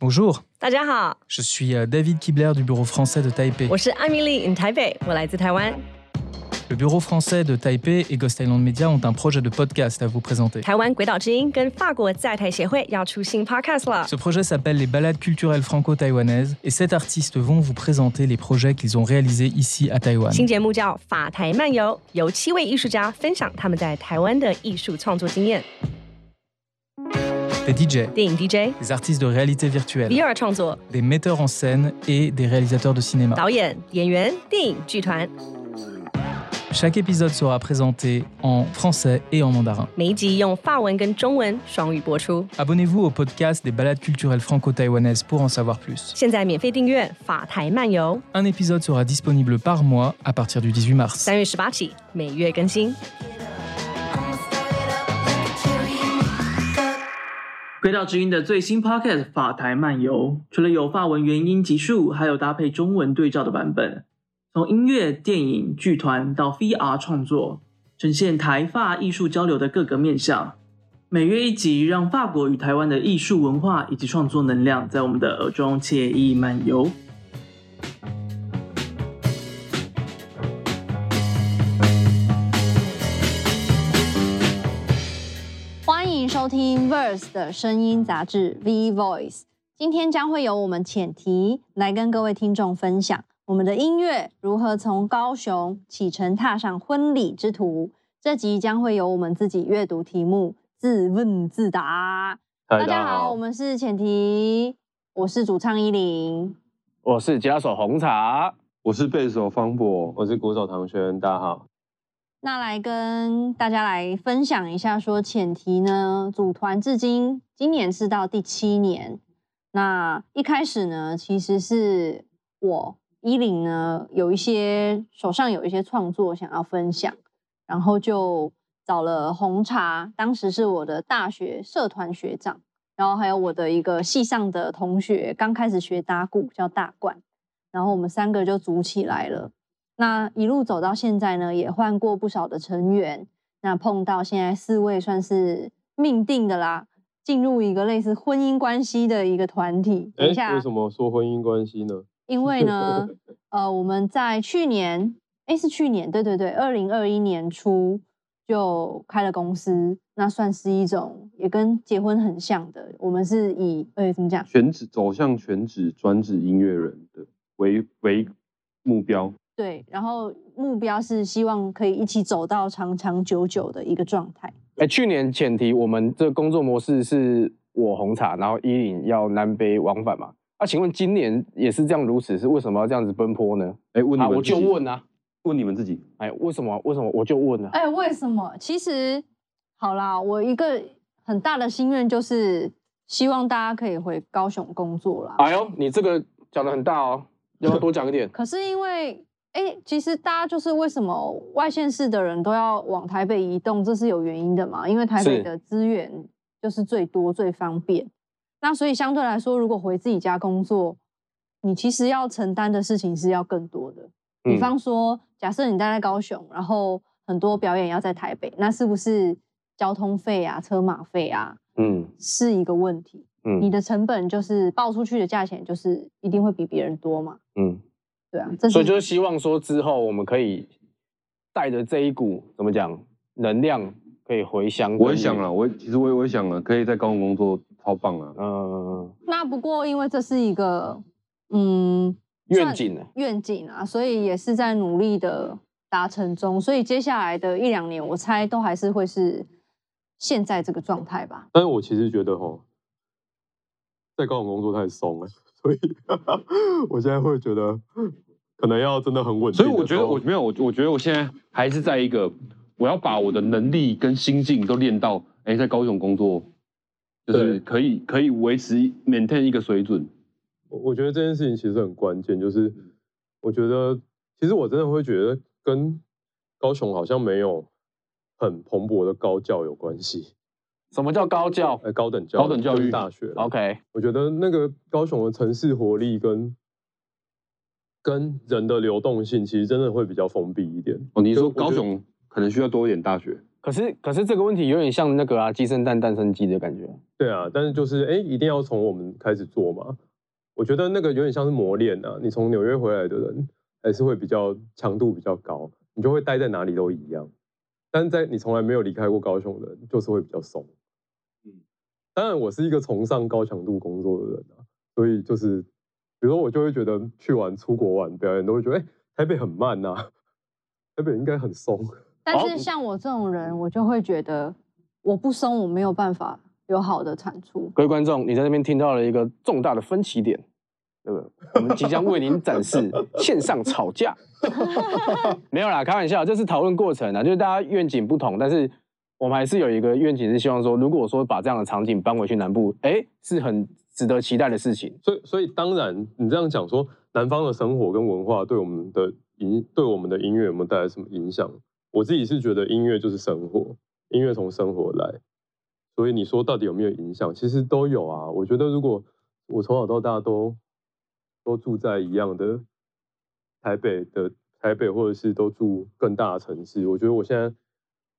[0.00, 0.44] Bonjour.
[1.26, 3.66] Je suis euh, David Kibler du bureau français de Taipei.
[6.70, 10.06] Le bureau français de Taipei et Ghost Island Media ont un projet de podcast à
[10.06, 10.60] vous présenter.
[14.06, 18.74] Ce projet s'appelle Les balades culturelles franco-taïwanaises et sept artistes vont vous présenter les projets
[18.74, 20.30] qu'ils ont réalisés ici à Taïwan
[27.68, 28.08] des DJ,
[28.80, 30.10] des artistes de réalité virtuelle,
[30.90, 33.36] des metteurs en scène et des réalisateurs de cinéma.
[36.70, 39.88] Chaque épisode sera présenté en français et en mandarin.
[42.58, 46.12] Abonnez-vous au podcast des balades culturelles franco-taïwanaises pour en savoir plus.
[48.34, 51.24] Un épisode sera disponible par mois à partir du 18 mars.
[57.80, 60.14] 轨道之音的最新 Podcast《法台漫游》，
[60.50, 64.04] 除了有法文原音集数，还有搭配中文对照的版本。
[64.52, 67.60] 从音乐、电影、剧团到 VR 创作，
[67.96, 70.54] 呈现台法艺术交流的各个面向。
[71.08, 76.90] 每月一集，让法国与台湾的艺术文化以及创作能量在我们的耳中惬意漫游。
[86.20, 89.42] 迎收听 Verse 的声音杂志 V Voice。
[89.76, 97.92] 今天将会由我们浅提来跟各位听众分享我们的音乐如何从高雄启程踏上婚礼之途。
[98.20, 102.40] 这集将会由我们自己阅读题目，自问自答。
[102.66, 104.74] 大家好，我们是浅提，
[105.14, 106.56] 我是主唱依林。
[107.02, 108.52] 我是吉他手红茶，
[108.82, 111.67] 我是贝手方博，我是鼓手唐轩，大家好。
[112.40, 119.18] 那来跟大家来分享一下，说前提呢，组团至今，今年是到第七年。
[119.72, 122.24] 那一开始呢，其实是
[122.60, 127.12] 我依林呢有一些手上有一些创作想要分享，
[127.66, 128.52] 然后就
[128.86, 132.60] 找了红茶，当时是我的大学社团学长，
[132.94, 137.20] 然后还有我的一个系上的同学，刚开始学打鼓叫大冠，
[137.72, 139.50] 然后我们三个就组起来了。
[140.00, 143.26] 那一路走到现在呢，也换过不少的成员。
[143.62, 146.86] 那碰到现在四位算是命定的啦，
[147.24, 150.12] 进入一个类似婚姻关系的一个团体。
[150.16, 152.04] 等一下，为什么说婚姻关系呢？
[152.28, 153.08] 因为呢，
[153.50, 155.16] 呃，我们在去年，
[155.46, 158.00] 哎，是去年，对对对，二零二一年初
[158.46, 162.94] 就开了公司，那算是一种也跟结婚很像的。
[163.00, 164.44] 我们是以，呃，怎么讲？
[164.44, 167.26] 全职走向全职专职音乐人的
[167.56, 168.28] 为为
[168.84, 169.32] 目标。
[169.58, 174.52] 对，然后目标是希望可以一起走到长长久久的一个状态。
[174.76, 180.30] 哎，去年前提我们这个工作模式是我红茶，然后伊林要南北往返嘛。
[180.60, 183.74] 那、请问今年也是这样如此，是为什么要这样子奔波呢？
[183.94, 185.02] 哎，问你啊，我们，就问啊，
[185.42, 186.80] 问你们自己，哎，为什么？
[186.84, 187.70] 为什么我就问啊？
[187.72, 188.56] 哎，为什么？
[188.60, 189.20] 其实
[189.76, 190.80] 好啦，我一个
[191.24, 192.72] 很大的心愿就是
[193.08, 195.34] 希望大家可以回高雄工作啦。
[195.38, 197.24] 哎呦，你这个讲的很大哦，
[197.58, 198.28] 要不要多讲一点？
[198.30, 204.88] 可是因为，哎，其实大家就是为什么外县市的人都要往台北移动，这是有原因的嘛？
[204.88, 206.28] 因为台北的资源
[206.62, 208.08] 就是最多、最方便。
[208.60, 210.96] 那所以相对来说，如果回自己家工作，
[211.62, 214.10] 你其实要承担的事情是要更多的。
[214.42, 219.36] 比嗯方说，假设你待在高雄，然后很多表演要在台北，那是不是
[219.76, 223.26] 交通费啊、车马费啊嗯是一个问题？
[223.44, 227.38] 嗯你嗯的成本就是报出去的价钱，就是一定会比别人多嘛？
[227.54, 227.78] 嗯，
[228.30, 230.68] 对啊，所以就是希望说之后我们可以
[231.52, 233.02] 带着这一股怎么讲
[233.34, 233.94] 能量，
[234.24, 234.96] 可以回乡。
[234.98, 238.34] 我也想了，，我也其实我也我也想了，可以在高雄工作，超棒啊！
[238.38, 241.02] 嗯，那不过因为这是一个
[241.50, 242.14] 嗯
[242.50, 243.06] 算愿景呢？
[243.14, 246.60] 愿景啊，所以也是在努力的达成中。
[246.60, 249.46] 所以接下来的一两年，我猜都还是会是
[250.18, 251.48] 现在这个状态吧。
[251.52, 252.60] 但是我其实觉得哈，
[254.16, 255.26] 在高雄工作太松了，
[255.62, 255.78] 所以
[256.88, 257.80] 我现在会觉得
[258.56, 259.52] 可能要真的很稳。
[259.52, 262.32] 所以我觉得我没有，我我觉得我现在还是在一个，
[262.76, 266.42] 我要把我的能力跟心境都练到，哎，在高雄工作，
[267.26, 270.08] 就是可以可以维持 maintain 一个水准。
[270.68, 272.72] 我我觉得这件事情其实很关键，就是
[273.40, 274.00] 我觉得
[274.40, 276.00] 其实我真的会觉得跟
[276.58, 277.66] 高雄好像没有
[278.36, 280.34] 很蓬勃的高教有关系，
[280.90, 286.56] 什么叫高教呃，高等教高等教育大学？OK，我觉得那个高雄的城市活力跟
[288.02, 290.98] 跟人的流动性，其实真的会比较封闭一点。
[291.14, 296.88] 哦，你说高雄可能需要多一点大学，可是可是这个问题有点像那个啊鸡生蛋蛋生鸡的感觉。
[297.18, 299.96] 对啊，但是就是哎，一定要从我们开始做嘛。
[300.54, 302.18] 我觉得那个有点像是磨练啊。
[302.22, 303.48] 你从纽约回来的人，
[303.82, 307.30] 还是会比较强度比较高，你就会待在哪里都一样。
[307.90, 310.66] 但是在你从来没有离开过高雄的人，就是会比较松。
[312.18, 315.62] 嗯，当然我是一个崇尚高强度工作的人啊，所以就是
[316.20, 318.84] 比如说我就会觉得去玩出国玩表演都会觉得哎
[319.16, 319.94] 台北很慢呐，
[320.96, 321.80] 台北应该很松。
[322.24, 324.54] 但是像我这种人，我就会觉得
[325.02, 327.70] 我不松，我没有办法有好的产出。
[327.74, 330.38] 各位观众，你在这边听到了一个重大的分歧点，
[331.02, 331.30] 对不对？
[331.54, 334.14] 我们即将为您展示 线上吵架。
[335.50, 338.70] 没有啦，开玩笑，这是讨论过程啊，就是大家愿景不同，但是
[339.18, 344.96] 我们还是有一个愿景，是希望说，如果说把这样的场景搬回去南部，哎，是很值得期待的事情。
[345.02, 351.50] 所以，所以当然，你这样讲说，南方的生活跟文化对我们的影，对我们的音乐有没有带来什么影响？
[351.90, 353.76] 我自己是觉得音乐就是生活，
[354.10, 355.20] 音乐从生活来，
[355.96, 357.34] 所以你说到底有没有影响？
[357.34, 358.30] 其实都有啊。
[358.30, 359.02] 我觉得如果
[359.48, 360.56] 我从小到大都
[361.42, 362.60] 都住在一样的
[363.62, 364.30] 台北的
[364.60, 367.52] 台北，或者是都住更大的城市，我觉得我现在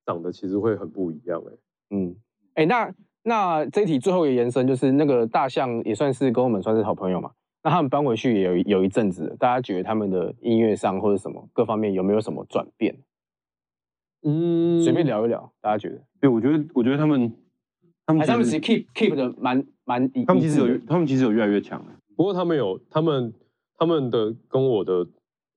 [0.09, 1.53] 长得其实会很不一样哎。
[1.91, 2.15] 嗯，
[2.55, 2.91] 哎，那
[3.21, 7.29] 那这一题最后一个延伸就是那个大象也算是跟我们算是好朋友嘛。
[7.61, 12.97] 那他们搬回去也有有一阵子，大家觉得他们的音乐上或者什么各方面有没有什么转变？
[14.23, 16.01] 嗯，随便聊一聊，大家觉得？
[16.19, 17.31] 对，我觉得，我觉得他们，
[18.07, 21.85] 他们他们其实 keep keep 的蛮蛮，他们其实有，他们其实有越来越强。
[22.15, 23.31] 不过他们有，他们
[23.77, 25.07] 他们的跟我的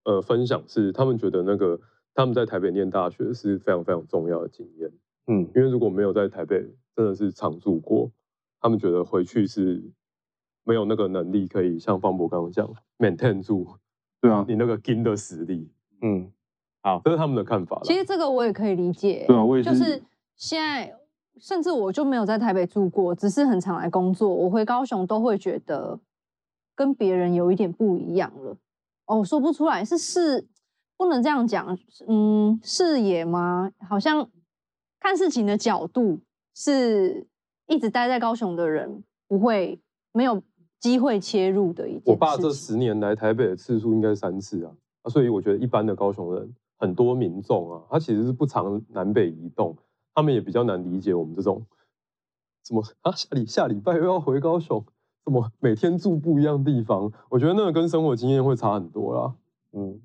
[0.04, 1.80] 呃分享是，他们觉得那个
[2.14, 4.90] 他们在台北念大学是非常非常重要的经验。
[5.26, 6.58] 嗯，因为如果没有在台北
[6.94, 8.10] 真的是常住过，
[8.60, 9.82] 他们觉得回去是
[10.64, 13.66] 没有那个能力可以像方博刚刚讲 maintain 住，
[14.20, 15.70] 对啊，你那个金的实力，
[16.00, 16.30] 嗯。
[16.84, 17.80] 好，这是他们的看法。
[17.84, 19.24] 其实这个我也可以理解。
[19.28, 19.70] 对啊，我也是。
[19.70, 20.02] 就是
[20.34, 20.92] 现在，
[21.38, 24.28] 甚至我就没有在台北住过，只是很常来工作。
[24.28, 26.00] 我回高雄都会觉得
[26.74, 28.56] 跟别人有一点不一样了。
[29.06, 30.44] 哦，说不出来，是视
[31.02, 31.76] 不能这样讲。
[32.06, 33.72] 嗯，视野吗？
[33.88, 34.28] 好像
[35.00, 36.20] 看事情的角度
[36.54, 37.26] 是
[37.66, 39.80] 一直待在高雄的人不会
[40.12, 40.40] 没有
[40.78, 42.02] 机会切入的一件。
[42.06, 44.70] 我爸这十年来台北的次数应该三次啊。
[45.02, 49.76] 啊，所以我觉得一般的高雄人，很多民众啊，他其实是不常南北移动，
[50.14, 51.66] 他们也比较难理解我们这种，
[52.64, 54.84] 什么啊下礼下礼拜又要回高雄，
[55.24, 57.10] 怎么每天住不一样地方？
[57.28, 59.34] 我觉得那个跟生活经验会差很多啦。
[59.72, 60.00] 嗯，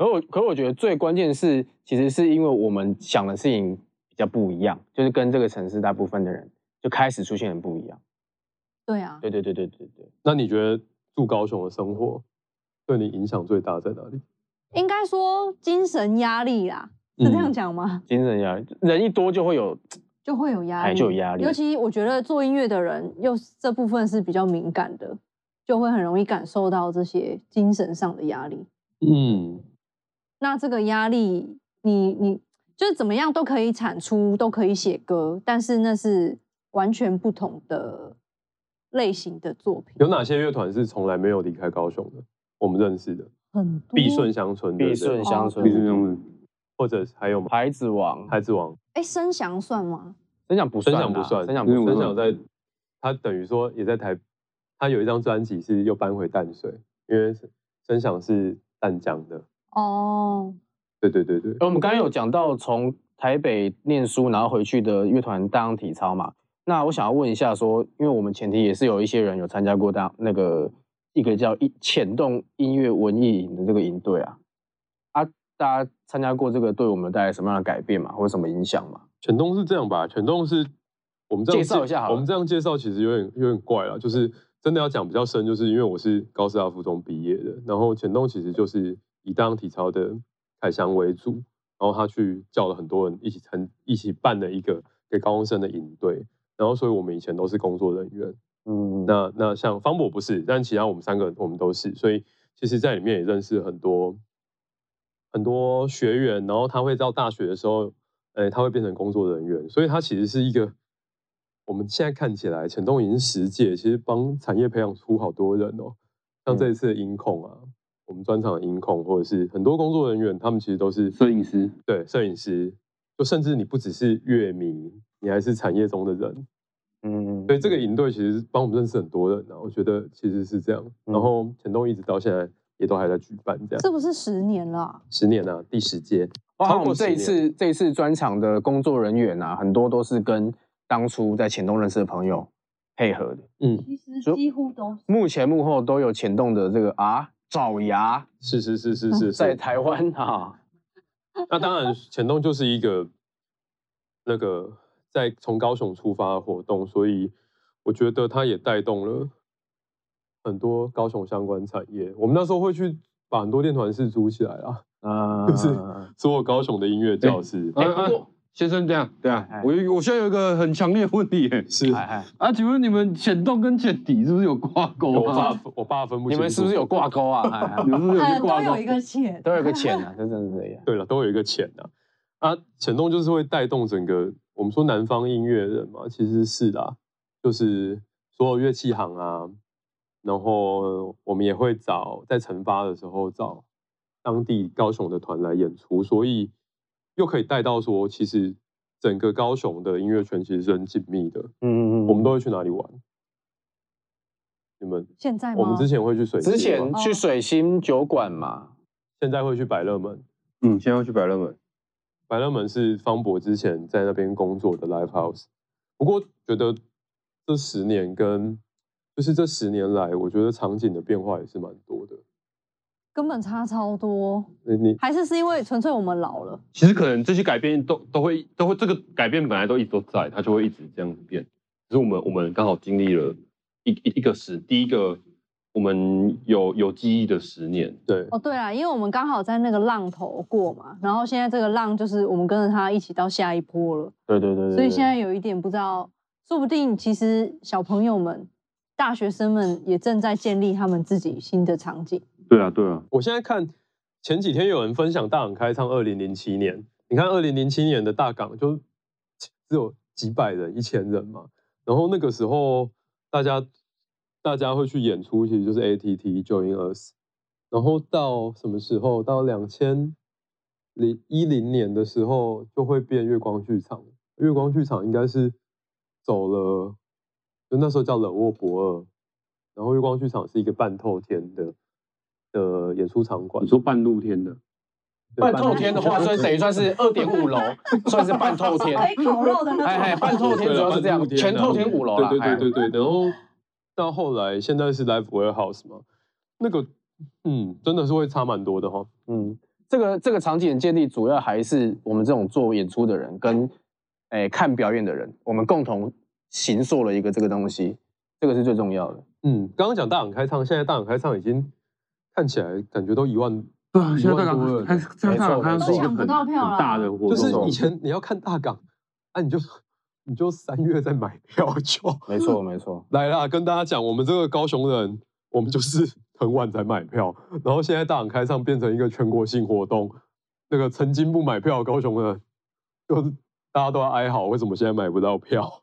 [0.00, 3.76] 可我可我觉得最关键是，其实是因为我们想的事情
[4.08, 6.50] 比较不一样，就是跟这个城市大部分的人
[6.80, 8.00] 就开始出现很不一样。
[8.86, 10.08] 对啊，对对对对对对。
[10.22, 10.82] 那你觉得
[11.14, 12.22] 住高雄的生活？
[12.86, 14.22] 对你影响最大在哪里？
[14.72, 16.88] 应该说精神压力啦，
[17.18, 18.02] 是这样讲吗？
[18.08, 19.76] 精神压力，人一多就会有，
[20.24, 21.44] 就会有压力，就有压力。
[21.44, 25.18] 尤其我觉得做音乐的人，又这部分是比较敏感的，
[25.66, 28.64] 就会很容易感受到这些精神上的压力。
[29.02, 29.60] 嗯，
[30.40, 32.40] 那这个压力，你你
[32.74, 36.38] 就是怎么样都可以产出，都可以写歌，但是那是
[36.70, 38.16] 完全不同的
[38.90, 39.94] 类型的作品。
[39.98, 42.22] 有哪些乐团是从来没有离开高雄的？
[42.58, 46.18] 我们认识的，很必顺乡村，必顺乡村，必顺乡村，
[46.78, 48.74] 或者还有孩子王，孩子王。
[48.94, 50.14] 哎，声响算吗？
[50.48, 51.86] 声响不算，声响不算，声响不算。
[51.86, 52.34] 声响在，
[53.02, 54.18] 他等于说也在台，
[54.78, 56.72] 他有一张专辑是又搬回淡水，
[57.08, 57.34] 因为
[57.86, 59.44] 声响是淡江的。
[59.72, 60.54] 哦，
[61.00, 61.56] 对对对对。
[61.60, 66.32] 我们刚刚有讲到从台北念书然后回去的乐团大量体操嘛，
[66.64, 70.70] 那我想要问一下说，因为我们前提也是有一些人有参加过大那个。
[71.12, 74.38] 一个叫“一浅动音乐文艺营”的这个营队啊，
[75.10, 75.24] 啊，
[75.56, 79.00] 大家参加过这个，对我们带来什么样的改变嘛，或者什么影响嘛？
[79.20, 80.06] 浅动是这样吧？
[80.06, 80.64] 浅动是
[81.26, 84.30] 我们这样介绍一下，我们这样介绍其实有点有点怪了，就是
[84.62, 90.18] 真的要讲比较深，就是因为我是高师大附中毕业的，然后浅动其实就是以当体操的
[90.60, 91.42] 凯翔为主，
[91.78, 98.34] 然后他去叫了很多人一起参一起办了一个给高中生的营队，然后所以我们以前都是工作人员。
[98.66, 102.24] 嗯，那那像方博不是，但其他我们三个我们都是，所以
[102.54, 104.18] 其实在里面也认识很多
[105.32, 107.94] 很多学员，然后他会到大学的时候，
[108.34, 110.72] 哎，他会变成工作人员，所以他其实是一个
[111.64, 115.94] 我们现在看起来陈东已经十届，其实帮产业培养出好多人哦，
[116.44, 117.56] 像这一次的音控啊，
[118.10, 122.74] 我们专场的音控，或者是很多工作人员，他们其实都是摄影师，对，摄影师，
[123.16, 126.46] 就甚至你不只是乐迷，你还是产业中的人。
[127.02, 130.84] 嗯，所以这个营队其实帮我们认识很多人呢，我觉得其实是这样。
[131.04, 135.00] 然后前东一直到现在也都还在举办，这样是不是十年了？
[135.08, 136.28] 十年了，第十届。
[136.56, 140.52] 包括我超过10们这一次这一次专场的工作人员啊，很多都是跟
[140.88, 142.44] 当初在浅洞认识的朋友
[142.96, 150.60] 配合的，嗯，其实就几乎都是幕前幕后都有浅洞的这个啊爪牙是是是是是，在台湾啊，
[151.50, 153.06] 那当然，浅洞就是一个
[154.24, 154.72] 那个
[155.10, 157.32] 在从高雄出发的活动，所以
[157.82, 159.28] 我觉得它也带动了
[160.44, 162.14] 很多高雄相关产业。
[162.16, 162.96] 我们那时候会去
[163.28, 165.68] 把很多练团室租起来啊，啊， 就是
[166.16, 167.72] 所有高雄的音乐教室。
[167.74, 175.60] 哎、哎不过先生这样，对啊哎，我有我现在有一个很强烈的问题耶，是啊，请问你们浅洞跟浅底是不是有挂钩我爸啊？
[175.76, 177.42] 我爸分不清楚，你们是不是有挂钩啊？
[177.48, 178.84] 哎哎你们是不是有呃去挂钩都有一？
[178.84, 180.82] 个浅，都有个浅啊， 真的是这样。
[180.84, 181.88] 对了，都有一个浅啊。
[182.40, 186.94] 啊，浅洞就是会带动整个我们说南方音乐人嘛，其实是的啊，
[187.42, 188.02] 就是
[188.36, 189.48] 所有乐器行啊，
[190.22, 193.64] 然后我们也会找在惩罚的时候找
[194.22, 196.50] 当地高雄的团来演出，所以
[197.16, 198.54] 又可以带到说，其实
[199.00, 201.40] 整个高雄的音乐圈其实是很紧密的。
[201.60, 202.90] 嗯嗯嗯，我们都会去哪里玩？
[204.78, 205.06] 你们？
[205.18, 205.56] 现在吗？
[205.58, 208.76] 我们之前会去水之前去水星酒馆嘛，
[209.20, 210.22] 现在会去百乐门。
[210.62, 211.56] 嗯，现在会去百乐门。
[212.26, 215.44] 百乐门是方博之前在那边工作的 live house，
[215.96, 216.74] 不过觉得
[217.44, 218.58] 这十年跟
[219.16, 222.14] 就是这十年来，我觉得场景的变化也是蛮多的。
[223.20, 231.44] 根本差超多，你你还是是因为纯粹我们老了，其实可能这些改变都都会都会这个改变本来都一直都在，它就会一直这样子变。
[231.90, 233.34] 只是我们我们刚好经历了
[233.84, 235.18] 一一一个十第一个
[235.74, 238.26] 我们有有记忆的十年，对。
[238.30, 244.76] 哦，对啊，因为我们刚好在那个浪头过嘛，然后现在这个浪就是我们跟着它一起到下一波了，对对对对，对。
[244.76, 246.08] 所以现在有一点不知道，
[246.48, 248.48] 说不定其实小朋友们、
[248.96, 252.22] 大学生们也正在建立他们自己新的场景。
[252.50, 253.68] 对啊对啊，我现在看
[254.22, 258.74] 前几天有人分享大港开唱二零零七年，你看二零零七年的大港就
[259.38, 261.48] 只有几百人、一千人嘛，
[261.84, 262.90] 然后那个时候
[263.30, 263.64] 大家
[264.42, 267.12] 大家会去演出，其实就是 ATT Join Us，
[267.70, 269.22] 然后到什么时候？
[269.22, 270.16] 到两千
[270.94, 274.02] 零一零年的时候就会变月光剧场，
[274.38, 275.54] 月光剧场应该是
[276.24, 276.96] 走了，
[277.70, 279.06] 就那时候叫冷沃博二，
[279.76, 281.72] 然后月光剧场是一个半透天的
[282.52, 284.56] 的演出场馆你，说半露天的，
[285.36, 287.58] 半透天的话，所以等于算是二点五楼，
[288.10, 288.98] 算是半透天。
[288.98, 292.28] 可以烤肉的那种哎哎，半透天主要是这样，全透天五楼啦。
[292.28, 293.24] 对对哎对对对，然后
[293.94, 296.00] 到后来现在是 Live Warehouse 嘛，
[296.58, 296.86] 那个
[297.44, 299.06] 嗯真的是会差蛮多的哈。
[299.26, 303.70] 嗯，这个这个场景的建立，主要还是我们这种做演出的人跟
[304.30, 306.12] 哎、看表演的人，我们共同
[306.50, 307.96] 形塑了一个这个东西，
[308.40, 309.20] 这个是最重要的。
[309.42, 311.68] 嗯，刚刚讲大港开唱，现在大港开唱已经
[312.34, 315.86] 看起来感觉都一万，对啊，一现在大万多人港还现在大港开没错。
[315.86, 317.68] 是一个都抢不到票啦大的活动，就是。
[317.68, 318.78] 以前你要看大港，
[319.32, 319.58] 啊你就
[320.24, 325.20] 你就三月再买票就 没错没错，来啦，跟大家讲，我们这个高雄人，
[325.50, 326.04] 我们就是
[326.38, 327.34] 很晚才买票，
[327.64, 330.10] 然后现在大港开唱变成一个全国性活动，
[330.68, 332.40] 那个曾经不买票高雄人，
[333.08, 333.30] 就是
[333.72, 335.82] 大家都要哀嚎，为什么现在买不到票？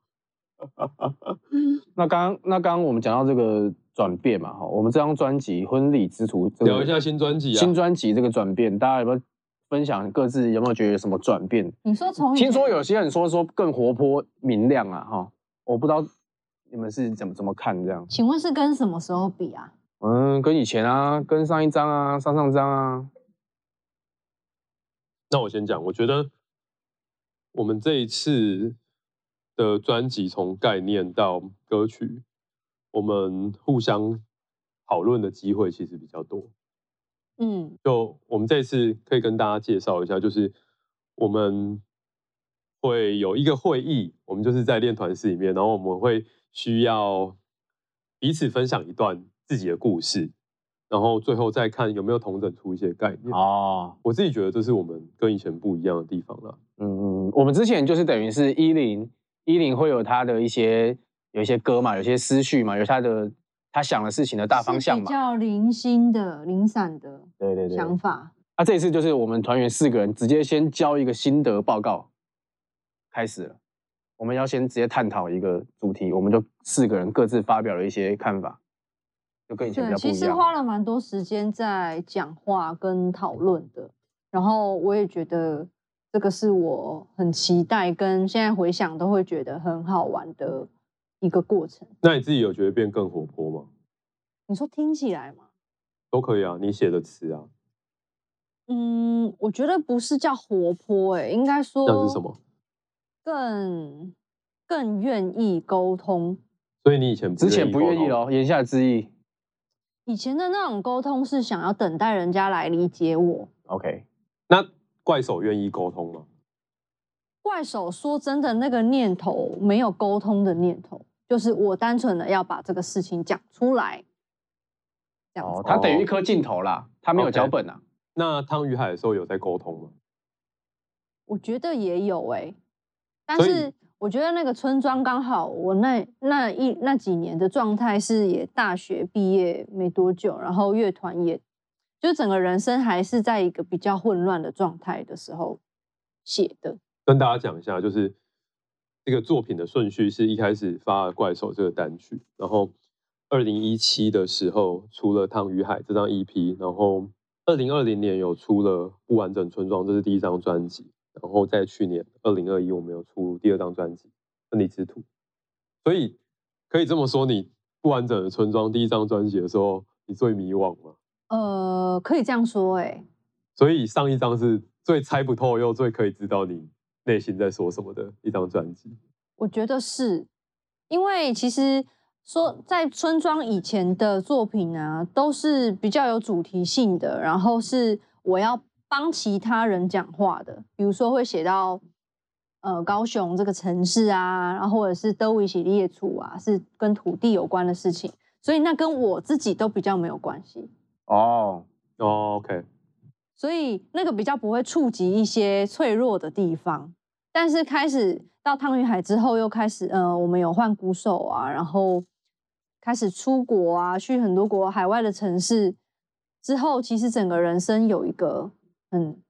[1.95, 9.19] 那刚刚那刚刚我们讲到这个转变嘛，哈，我们这张专辑《婚礼之途》这个聊一下新专辑啊，新专辑这个转变，大家有没有
[9.69, 11.73] 分享各自有没有觉得有什么转变？
[11.81, 15.31] 你说从听说有些人说说更活泼明亮啊，哈，
[15.63, 16.05] 我不知道
[16.69, 18.05] 你们是怎么怎么看这样？
[18.07, 19.73] 请问是跟什么时候比啊？
[20.01, 23.07] 嗯，跟以前啊，跟上一张啊，上上张啊，
[25.31, 26.29] 那我先讲，我觉得
[27.53, 28.75] 我们这一次
[29.55, 32.21] 的专辑从概念到歌曲，
[32.97, 34.19] 我们互相
[34.87, 36.49] 讨论的机会其实比较多。
[37.37, 40.51] 嗯，就我们这次可以跟大家介绍一下，就是
[41.13, 41.79] 我们
[42.81, 47.37] 会有一个会议，我们就是在练团室里面，然后我们会需要
[48.17, 50.31] 彼此分享一段自己的故事，
[50.89, 53.31] 然后最后再看有没有同整出一些概念。
[53.31, 56.57] 哦，我自己觉得这是我们跟以前不一样的地方了。
[56.77, 59.07] 嗯嗯，我们之前就是等于是一零
[59.45, 60.97] 一零会有他的一些
[61.31, 63.31] 有一些歌嘛，有些思绪嘛，有他的
[63.71, 67.77] 他想的事情的大方向嘛，是比较零星的、零散的对对对。
[67.77, 68.31] 想法。
[68.57, 72.09] 那、这一次就是我们团员四个人直接先交一个心得报告，
[73.11, 73.55] 开始了。
[74.15, 78.59] 我们要先直接探讨一个主题，我们就四个人各自发表了一些看法，
[79.47, 80.37] 就跟以前比对，其实较不一样。
[80.37, 83.91] 花了蛮多时间在讲话跟讨论的。
[84.31, 85.67] 然后我也觉得
[86.11, 90.67] 这个是我很期待，跟现在回想都会觉得很好玩的
[91.19, 91.87] 一个过程。
[92.01, 93.69] 那你自己有觉得变更活泼吗？
[94.47, 95.49] 你说听起来吗？
[96.09, 97.49] 都可以啊，你写的词啊，
[98.67, 102.39] 嗯，我觉得不是叫活泼、欸，应该说那是什么？
[103.23, 104.13] 更
[104.65, 106.37] 更愿意沟通。
[106.83, 109.09] 所以你以前之前不愿意沟通咯，言下之意。
[110.05, 113.49] 以前的那种沟通是想要等待人家来理解我。
[113.65, 114.05] OK，
[114.47, 114.65] 那
[115.03, 116.25] 怪手愿意沟通吗？
[117.41, 124.03] 怪手说真的，那个念头没有沟通的念头，就是我单纯的要把这个事情讲出来，
[125.33, 125.59] 这样子。
[125.59, 127.81] 哦，他等于一颗镜头啦，他没有脚本啊。
[128.13, 129.89] 那汤与海的时候有在沟通吗？
[131.25, 132.55] 我觉得也有哎、
[133.25, 141.37] 但是我觉得那个村庄刚好我那那一那几年的状态是也大学毕业没多久，然后乐团也
[141.99, 145.59] 就整个人生还是在一个比较混乱的状态的时候
[146.23, 146.77] 写的。
[147.03, 148.15] 跟大家讲一下，就是
[149.07, 152.69] 这个作品的顺序是一开始发了《怪兽》这个单曲，然后
[153.29, 157.07] 二零一七的时候出了《汤与海》这张 EP，然后
[157.45, 164.09] 二零二零年有出了《不完整村庄》，这是第一张专辑，然后在去年二零二一我们有出第二张专辑
[164.49, 164.99] 《分离之土》，
[165.85, 166.17] 所以
[166.67, 167.43] 可以这么说，你
[167.81, 170.95] 《不完整的村庄》第一张专辑的时候，你最迷惘吗？
[171.29, 173.05] 呃，可以这样说哎、
[173.55, 176.67] 所以上一张是最猜不透又最可以知道你
[177.07, 178.95] 内心在说什么的一张专辑。
[179.37, 180.27] 我觉得是，
[180.89, 181.85] 因为其实
[182.25, 191.79] 说在村庄以前的作品啊，都是比较有主题性的，然后是我要帮其他人讲话的，比如说会写到
[192.61, 198.11] 呃高雄这个城市啊，然后或者是德维喜列处啊，是跟土地有关的事情，
[198.41, 200.69] 所以那跟我自己都比较没有关系。
[201.05, 201.63] 哦，
[201.99, 202.65] 哦，OK，
[203.35, 206.93] 所以那个比较不会触及一些脆弱的地方。
[207.39, 212.03] 但是开始到汤与海之后，又开始呃，我们有换鼓手啊，然后
[212.81, 215.75] 开始出国啊，去很多国海外的城市
[216.41, 218.49] 之后，其实整个人生有一个
[218.89, 219.21] 很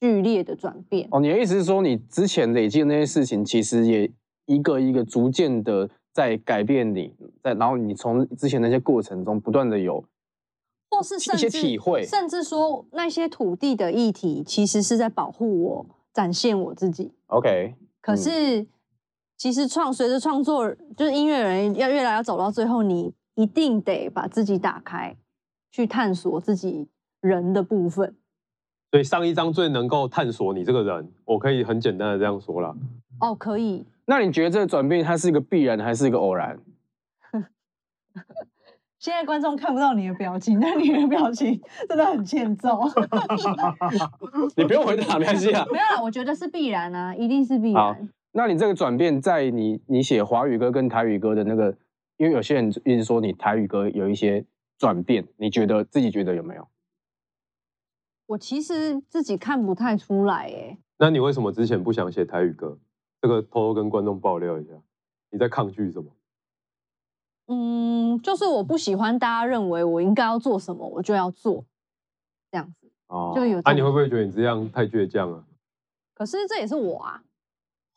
[0.00, 1.06] 剧烈的转变。
[1.12, 4.10] 哦，你的意思是说，你之前累积的那些事情，其实也
[4.46, 10.04] 一个一个逐渐的在改变你，在然后你从之前那些过程中不断的有
[10.90, 17.12] 或是一些甚至体会甚至说那些土地的议题，其实是在保护我，展现我自己。
[17.26, 18.66] OK，可嗯是，
[19.36, 25.14] 其实创随着创作，就是音乐人要越来要走到最后，你一定得把自己打开，
[25.70, 26.88] 去探索自己
[27.20, 28.16] 人的部分。
[28.92, 32.76] 所以上一张最能够探索你这个人，我可以很简单的这样说了。
[33.20, 33.84] 哦，可以。
[34.06, 36.58] 那你觉得这个转变它是一个必然还是一个偶然？
[39.04, 42.80] 现在观众看不到你的表情，但你的表情真的很欠揍。
[44.56, 45.62] 你不用回答，没关系啊。
[45.70, 48.08] 没有啦，我觉得是必然啊，一定是必好然。
[48.32, 51.76] 那你这个转变在你你写华语歌跟台语歌的那个，
[52.16, 54.42] 因为有些人一直说你台语歌有一些
[54.78, 56.66] 转变，你觉得自己觉得有没有？
[58.24, 62.78] 我其实自己看不太出来，哎，那你为什么之前不想写台语歌？
[63.20, 64.72] 这个偷偷跟观众爆料一下，
[65.30, 66.10] 你在抗拒什么？
[67.46, 71.64] 嗯，就是我不喜欢大家认为我应该要做什么，我就要做，
[72.50, 73.76] 这样子哦啊，就有这种。
[73.76, 75.44] 你会不会觉得你这样太倔强了？
[76.14, 77.22] 可是这也是我啊，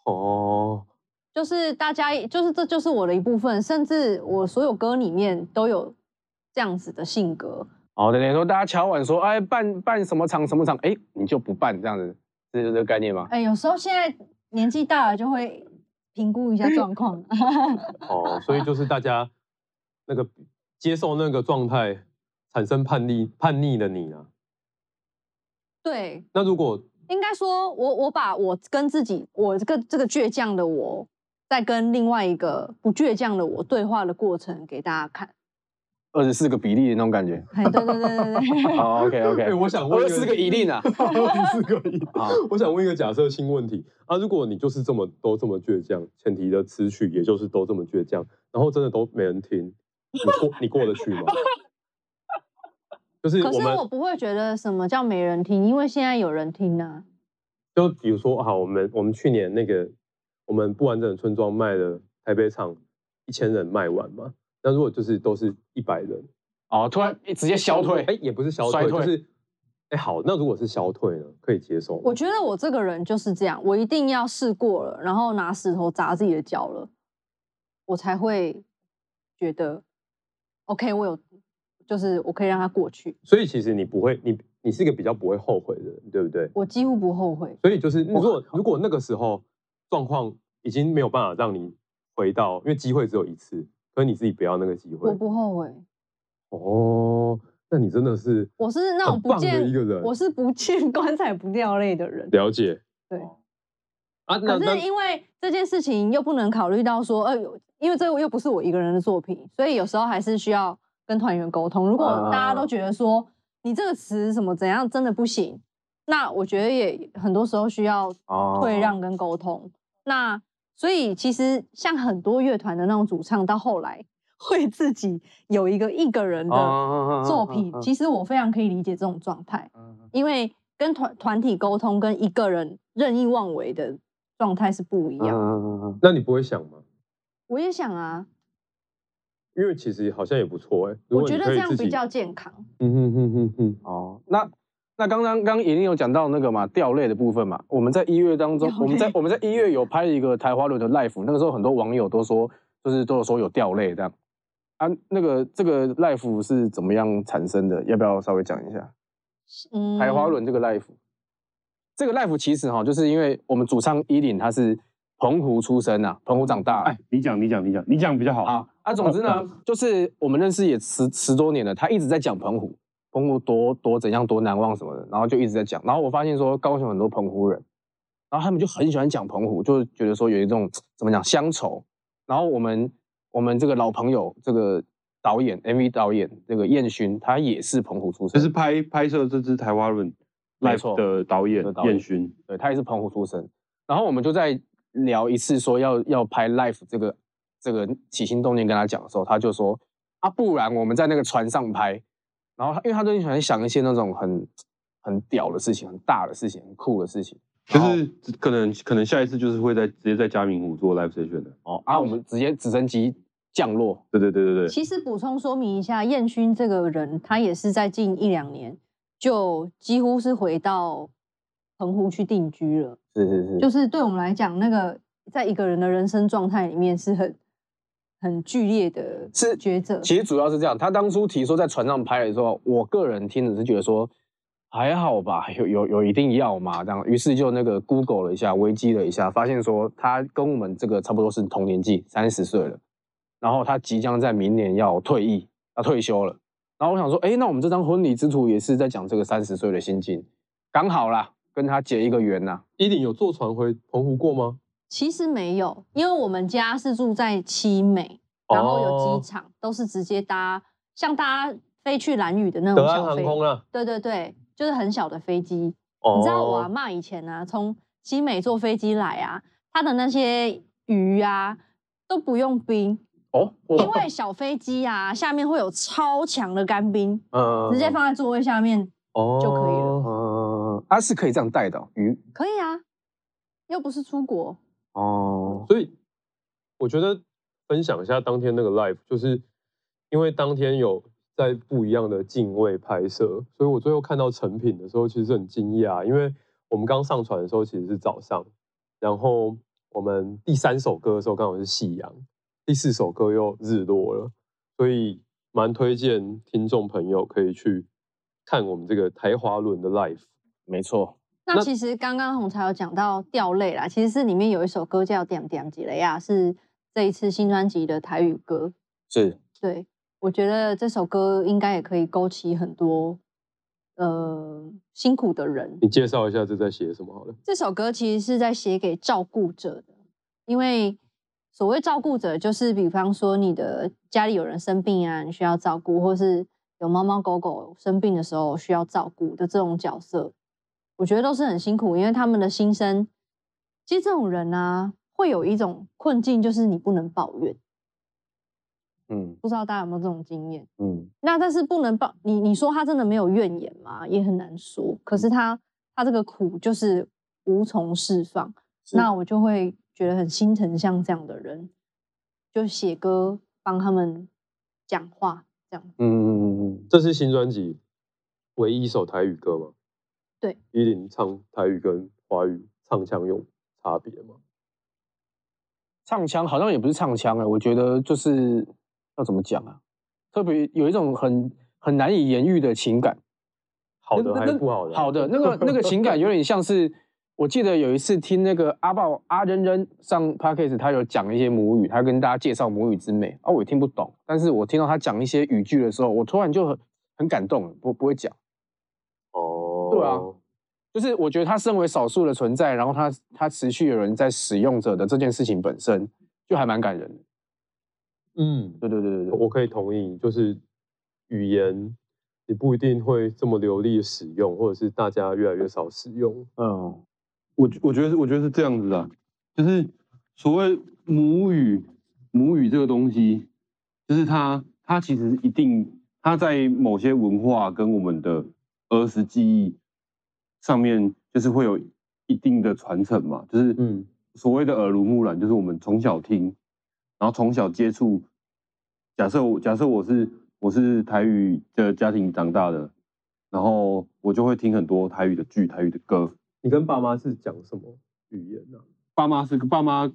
[0.06, 0.84] 哦，
[1.34, 5.94] 就是大家，就是这就是我的一部分，甚至我所有歌里面都有
[6.52, 7.68] 这样子的性格。
[7.94, 12.16] 哦，等于说大家敲碗说，哎，办办什么场什么场，哎，你就不办这样子，
[12.52, 13.28] 这是这个概念吗？
[13.32, 14.16] 哎，有时候现在
[14.50, 15.66] 年纪大了，就会
[16.14, 17.24] 评估一下状况。
[18.10, 19.30] 哦，所以就是大家
[20.08, 20.28] 那个
[20.80, 22.04] 接受那个状态，
[22.54, 24.28] 产生叛逆叛逆的你啊。
[25.84, 31.08] 对，那如果应该说我我把我跟自己，我这个这个倔强的我，
[31.48, 35.34] 在跟另外一个不倔强的我对话的过程给大家看。
[36.14, 37.46] 二十四个比例的那种感觉。
[37.54, 38.76] 哎，对对对对对。
[38.76, 40.82] 好， OK 哎、OK，我想问一二十四个一令啊。
[41.54, 42.02] 四个一
[42.50, 49.74] 我想问一个假设性问题啊，如果你就是这么都这么倔强，前提的词曲也就是都这么倔强，然后真的都没人听，
[50.12, 51.24] 你过你过得去吗？
[53.24, 57.04] 就是可是我不会觉得什么叫没人听，因为现在有人听啊。
[57.76, 59.90] 就比如说，好，我们我们去年那个
[60.46, 62.76] 我们不完整的村庄卖了台北场
[63.26, 66.24] 一千人卖完嘛，那如果就是都是一百人，
[66.70, 69.26] 哦，突然直接消退，哎、也不是消退就是
[69.90, 71.96] 哎、好，那如果是消退呢，可以接受？
[71.98, 76.90] 我觉得我这个人就是这样，我一定要试过了，然后拿石头砸自己的脚了，
[77.86, 78.64] 我才会
[79.38, 79.84] 觉得
[80.68, 81.20] OK，我有，
[81.86, 86.50] 就是我可以让他过去，所以其实你不会，你你是一个比较不会后悔的人，对不对？
[86.54, 87.58] 我几乎不后悔。
[87.62, 89.44] 所以就是如果如果那个时候
[89.90, 91.74] 状况已经没有办法让你
[92.16, 95.74] 回到，因为机会只有一次，可是你自己不要那个机会我不后悔，
[96.50, 97.40] 哦。
[97.70, 102.30] 那你真的是我是那种不见一个人，我是不见 棺材不掉泪的人。
[102.32, 103.20] 了解对，
[104.24, 104.38] 啊。
[104.38, 111.88] 那可是因为这件事情又不能考虑到说，呃，有因为这个又不是我一个人的作品，所以有时候还是需要跟团员沟通。
[111.88, 113.26] 如果大家都觉得说
[113.64, 115.62] 你这个词什么怎样真的不行，
[116.06, 119.70] 那我觉得也很多时候需要哦退让跟沟通。
[120.06, 120.42] 那
[120.76, 124.06] 所以其实像很多乐团的那种主唱，到后来
[124.40, 129.70] 会自己有一个一个人的哦作品，其实我非常可以理解这种状态，
[130.12, 133.98] 因为跟团团体沟通跟一个人任意妄为的
[134.38, 135.36] 状态是不一样。
[135.36, 136.77] 嗯，那你不会想吗？
[137.48, 138.28] 我也想啊，
[139.56, 140.98] 因为其实好像也不错哎。
[141.10, 142.54] 我觉得这样比较健康。
[142.80, 143.76] 嗯哼哼哼哼。
[143.84, 144.50] 哦，那
[144.98, 152.50] 那刚刚刚莹莹有讲到那个嘛掉泪的部分嘛，我们在一月当中我们在我们在一月有拍一个台花轮的 live，那个时候很多网友都说，
[152.84, 154.14] 就是都有说有掉泪这样。
[154.78, 157.84] 啊，那个这个 life 是怎么样产生的？
[157.86, 158.94] 要不要稍微讲一下？
[159.72, 160.84] 嗯，台花轮这个 life，
[161.96, 164.78] 这个 life 其实哈，就是因为我们主唱依林他是
[165.18, 166.84] 澎湖出生啊，澎湖长大。
[166.84, 168.46] 哎，你讲，你讲，你讲，你讲比较好。
[168.46, 172.78] 好啊，总之呢，就是我们认识也十十多年了，他一直在讲澎湖，
[173.12, 175.82] 澎湖多多怎样多难忘什么的，然后就一直在讲。
[175.84, 177.62] 然后我发现说高雄很多澎湖人，
[178.30, 181.84] 然后他们就很喜欢讲澎湖，就是觉得说有一种怎么讲乡愁。
[182.26, 182.92] 然后我们
[183.32, 184.84] 我们这个老朋友这个
[185.22, 190.14] 导演 MV 导演这个燕勋，他也是澎湖出生，就是拍拍摄这支台湾论
[190.60, 193.48] 没错的导演的导演燕勋，对他也是澎湖出生。
[193.88, 194.60] 然后我们就在
[195.06, 197.16] 聊一次说要要拍 life 这个
[197.60, 199.80] 这个起心动念跟他讲的时候，他就说
[200.20, 202.02] 啊，不然我们在那个船上拍。
[202.56, 204.48] 然后他因为他最近喜欢想一些那种很
[205.02, 207.38] 很屌的事情、很大的事情、很酷的事情。
[207.68, 211.52] 就是可能可能下一次就是会在直接在嘉明湖做 live session 的。
[211.64, 213.14] 哦啊，我们直接直升机
[213.52, 214.02] 降落。
[214.10, 218.78] 对对对对对，其实补充说明一下，燕勋这个人，他也是在近一两年
[219.20, 221.10] 就几乎是回到
[221.78, 222.98] 澎湖去定居了。
[223.16, 225.00] 是是是，就是对我们来讲，那个
[225.32, 227.36] 在一个人的人生状态里面是很
[228.20, 230.00] 很剧烈的是抉择。
[230.02, 234.10] 其实主要是这样，他当初提说在船上拍的时候，我个人听的是觉得说
[234.70, 236.84] 还好吧，有有有一定要嘛？
[236.84, 242.80] 这样，于是就那个 Google 了一下，维基了一下，发现说他跟我们这个差不多是同年纪，三十岁了，
[243.40, 246.36] 然后他即将在明年要退役，要退休了。
[246.78, 250.24] 然后我想说，哎，那我们这张婚礼之图也是在讲这个三十岁的心境，
[250.72, 254.60] 刚好啦，跟他结一个缘呐、依林有坐船回澎湖过吗？
[254.90, 258.20] 其实没有，因为我们家是住在七美，
[258.54, 260.62] 然后有哦机场，都是直接搭
[260.94, 262.88] 像大家飞去兰屿的那种。
[262.88, 265.74] 航空啊，对对对，就是很小的飞机。
[266.02, 269.42] 哦你知道我阿妈以前啊，从七美坐飞机来啊，
[269.74, 271.58] 她的那些鱼啊
[272.08, 273.00] 都不用冰，
[273.32, 280.17] 哦，因为小飞机啊下面会有超强的干冰，嗯直接放在座位下面哦就可以了呃，
[280.88, 282.80] 啊是可以这样带的哦鱼可以啊，
[283.68, 284.58] 又不是出国。
[284.94, 285.96] 哦，所以
[286.80, 287.22] 我觉得
[287.68, 289.42] 分享一下当天那个 live，就是
[290.10, 291.04] 因为当天有
[291.36, 296.34] 在不一样的境位拍摄，所以我最后看到成品的时候，其实很惊讶，因为
[296.70, 298.46] 我们刚上传的时候其实是早上，
[299.00, 299.56] 然后
[299.90, 302.12] 我们第三首歌的时候刚好是夕阳，
[302.66, 304.32] 第四首歌又日落了，
[304.78, 305.22] 所以
[305.52, 307.86] 蛮推荐听众朋友可以去
[308.46, 310.22] 看我们这个台华轮的 live。
[310.68, 316.56] 没错，那那其实刚刚红茶有讲到掉泪啦，其实是里面有一首歌叫《点点几雷亚》，是
[316.94, 318.74] 这一次新专辑的台语歌。
[319.10, 319.88] 是对，
[320.20, 323.18] 我觉得这首歌应该也可以勾起很多
[323.96, 325.78] 呃辛苦的人。
[325.82, 327.34] 你介绍一下这在写什么好了？
[327.46, 329.94] 这首歌其实是在写给照顾者的，
[330.46, 330.98] 因为
[331.54, 336.46] 所谓照顾者，就是比方说你的家里有人生病啊，你需要照顾，或是
[336.80, 340.32] 有猫猫狗狗生病的时候需要照顾的这种角色，
[340.98, 343.08] 我觉得都是很辛苦，因为他们的心声，
[343.86, 347.56] 其实这种人啊，会有一种困境，就是你不能抱怨。
[349.10, 350.68] 嗯不知道大家有没有这种经验？
[350.80, 354.08] 嗯那但是不能抱你，你说他真的没有怨言吗？
[354.08, 355.00] 也很难说。
[355.04, 355.60] 可是他
[355.96, 357.08] 他这个苦就是
[357.46, 358.54] 无从释放，
[358.92, 361.70] 那我就会觉得很心疼像这样的人，
[362.54, 364.28] 就写歌帮他们
[364.86, 365.84] 讲话这样。
[366.00, 367.78] 嗯嗯嗯嗯，这是新专辑
[368.56, 369.68] 唯一一首台语歌吗？
[370.40, 373.46] 对，依林唱台语跟华语唱腔有
[373.82, 374.36] 差别吗？
[376.06, 378.66] 唱腔好像也不是唱腔哎，我觉得就是
[379.18, 379.82] 要怎么讲啊，
[380.32, 383.18] 特别有一种很很难以言喻的情感。
[384.00, 384.96] 好的还是不好的？
[384.96, 386.90] 好的，那个那个情感有点像是，
[387.36, 396.80] 我记得有一次听那个阿豹阿仁仁上 podcast，他有讲一些母语，他跟大家介绍母语之美啊，我也听不懂，但是我听到他讲一些语句的时候，我突然就很
[397.18, 398.34] 很感动，不不会讲。
[400.02, 400.44] 哦，对啊。
[400.94, 406.10] 就是我觉得他身为少数的存在，然后他他持续有人在使用者的这件事情本身，
[406.48, 407.24] 就还蛮感人的。
[408.36, 410.58] 嗯，对对对对对，我可以同意，就是
[411.28, 411.96] 语言
[412.48, 416.48] 你不一定会这么流利的使用，或者是大家越来越少使用。
[416.56, 417.00] 嗯，
[417.56, 419.10] 我我觉得是我觉得是这样子的，
[419.56, 419.88] 就是
[420.36, 421.84] 所谓母语，
[422.32, 423.48] 母语这个东西，
[424.08, 428.46] 就是它它其实一定它在某些文化跟我们的
[428.90, 429.76] 儿时记忆
[430.62, 431.80] 上面，就是会有
[432.28, 436.56] 一定的传承嘛，就是嗯所谓的耳濡目染，就是我们从小听，
[437.20, 438.22] 然后从小接触。
[439.16, 442.92] 假设我假设我是我是台语的家庭长大的，
[443.50, 446.32] 然后我就会听很多台语的剧、台语的歌。
[446.62, 447.98] 你跟爸妈是讲什么
[448.30, 448.78] 语言呢、
[449.16, 450.12] 爸妈是爸妈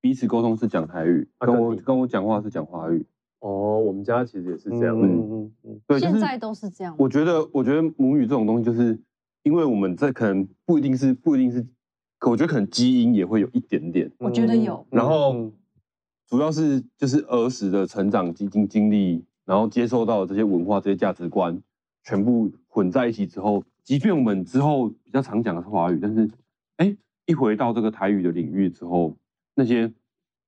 [0.00, 3.04] 彼此沟通是讲台语，跟我啊跟我讲话是讲华语。
[3.40, 5.06] 哦，我们家其实也是这样的。
[5.06, 6.96] 嗯嗯嗯，对，就是现在都是这样。
[6.98, 8.98] 我觉得，我觉得母语这种东西，就是
[9.46, 11.64] 因为我们这可能不一定是不一定是，
[12.18, 14.10] 可我觉得可能基因也会有一点点。
[14.18, 15.52] 我觉得有然后嗯
[16.26, 21.62] 主要是就是儿时的成长经经经历，然后接受到的这些文化、这些价值观，
[22.02, 26.28] 全部混在一起之后，即便我们之后比较常讲的是华语，但是
[26.78, 29.16] 哎，一回到这个台语的领域之后，
[29.54, 29.86] 那些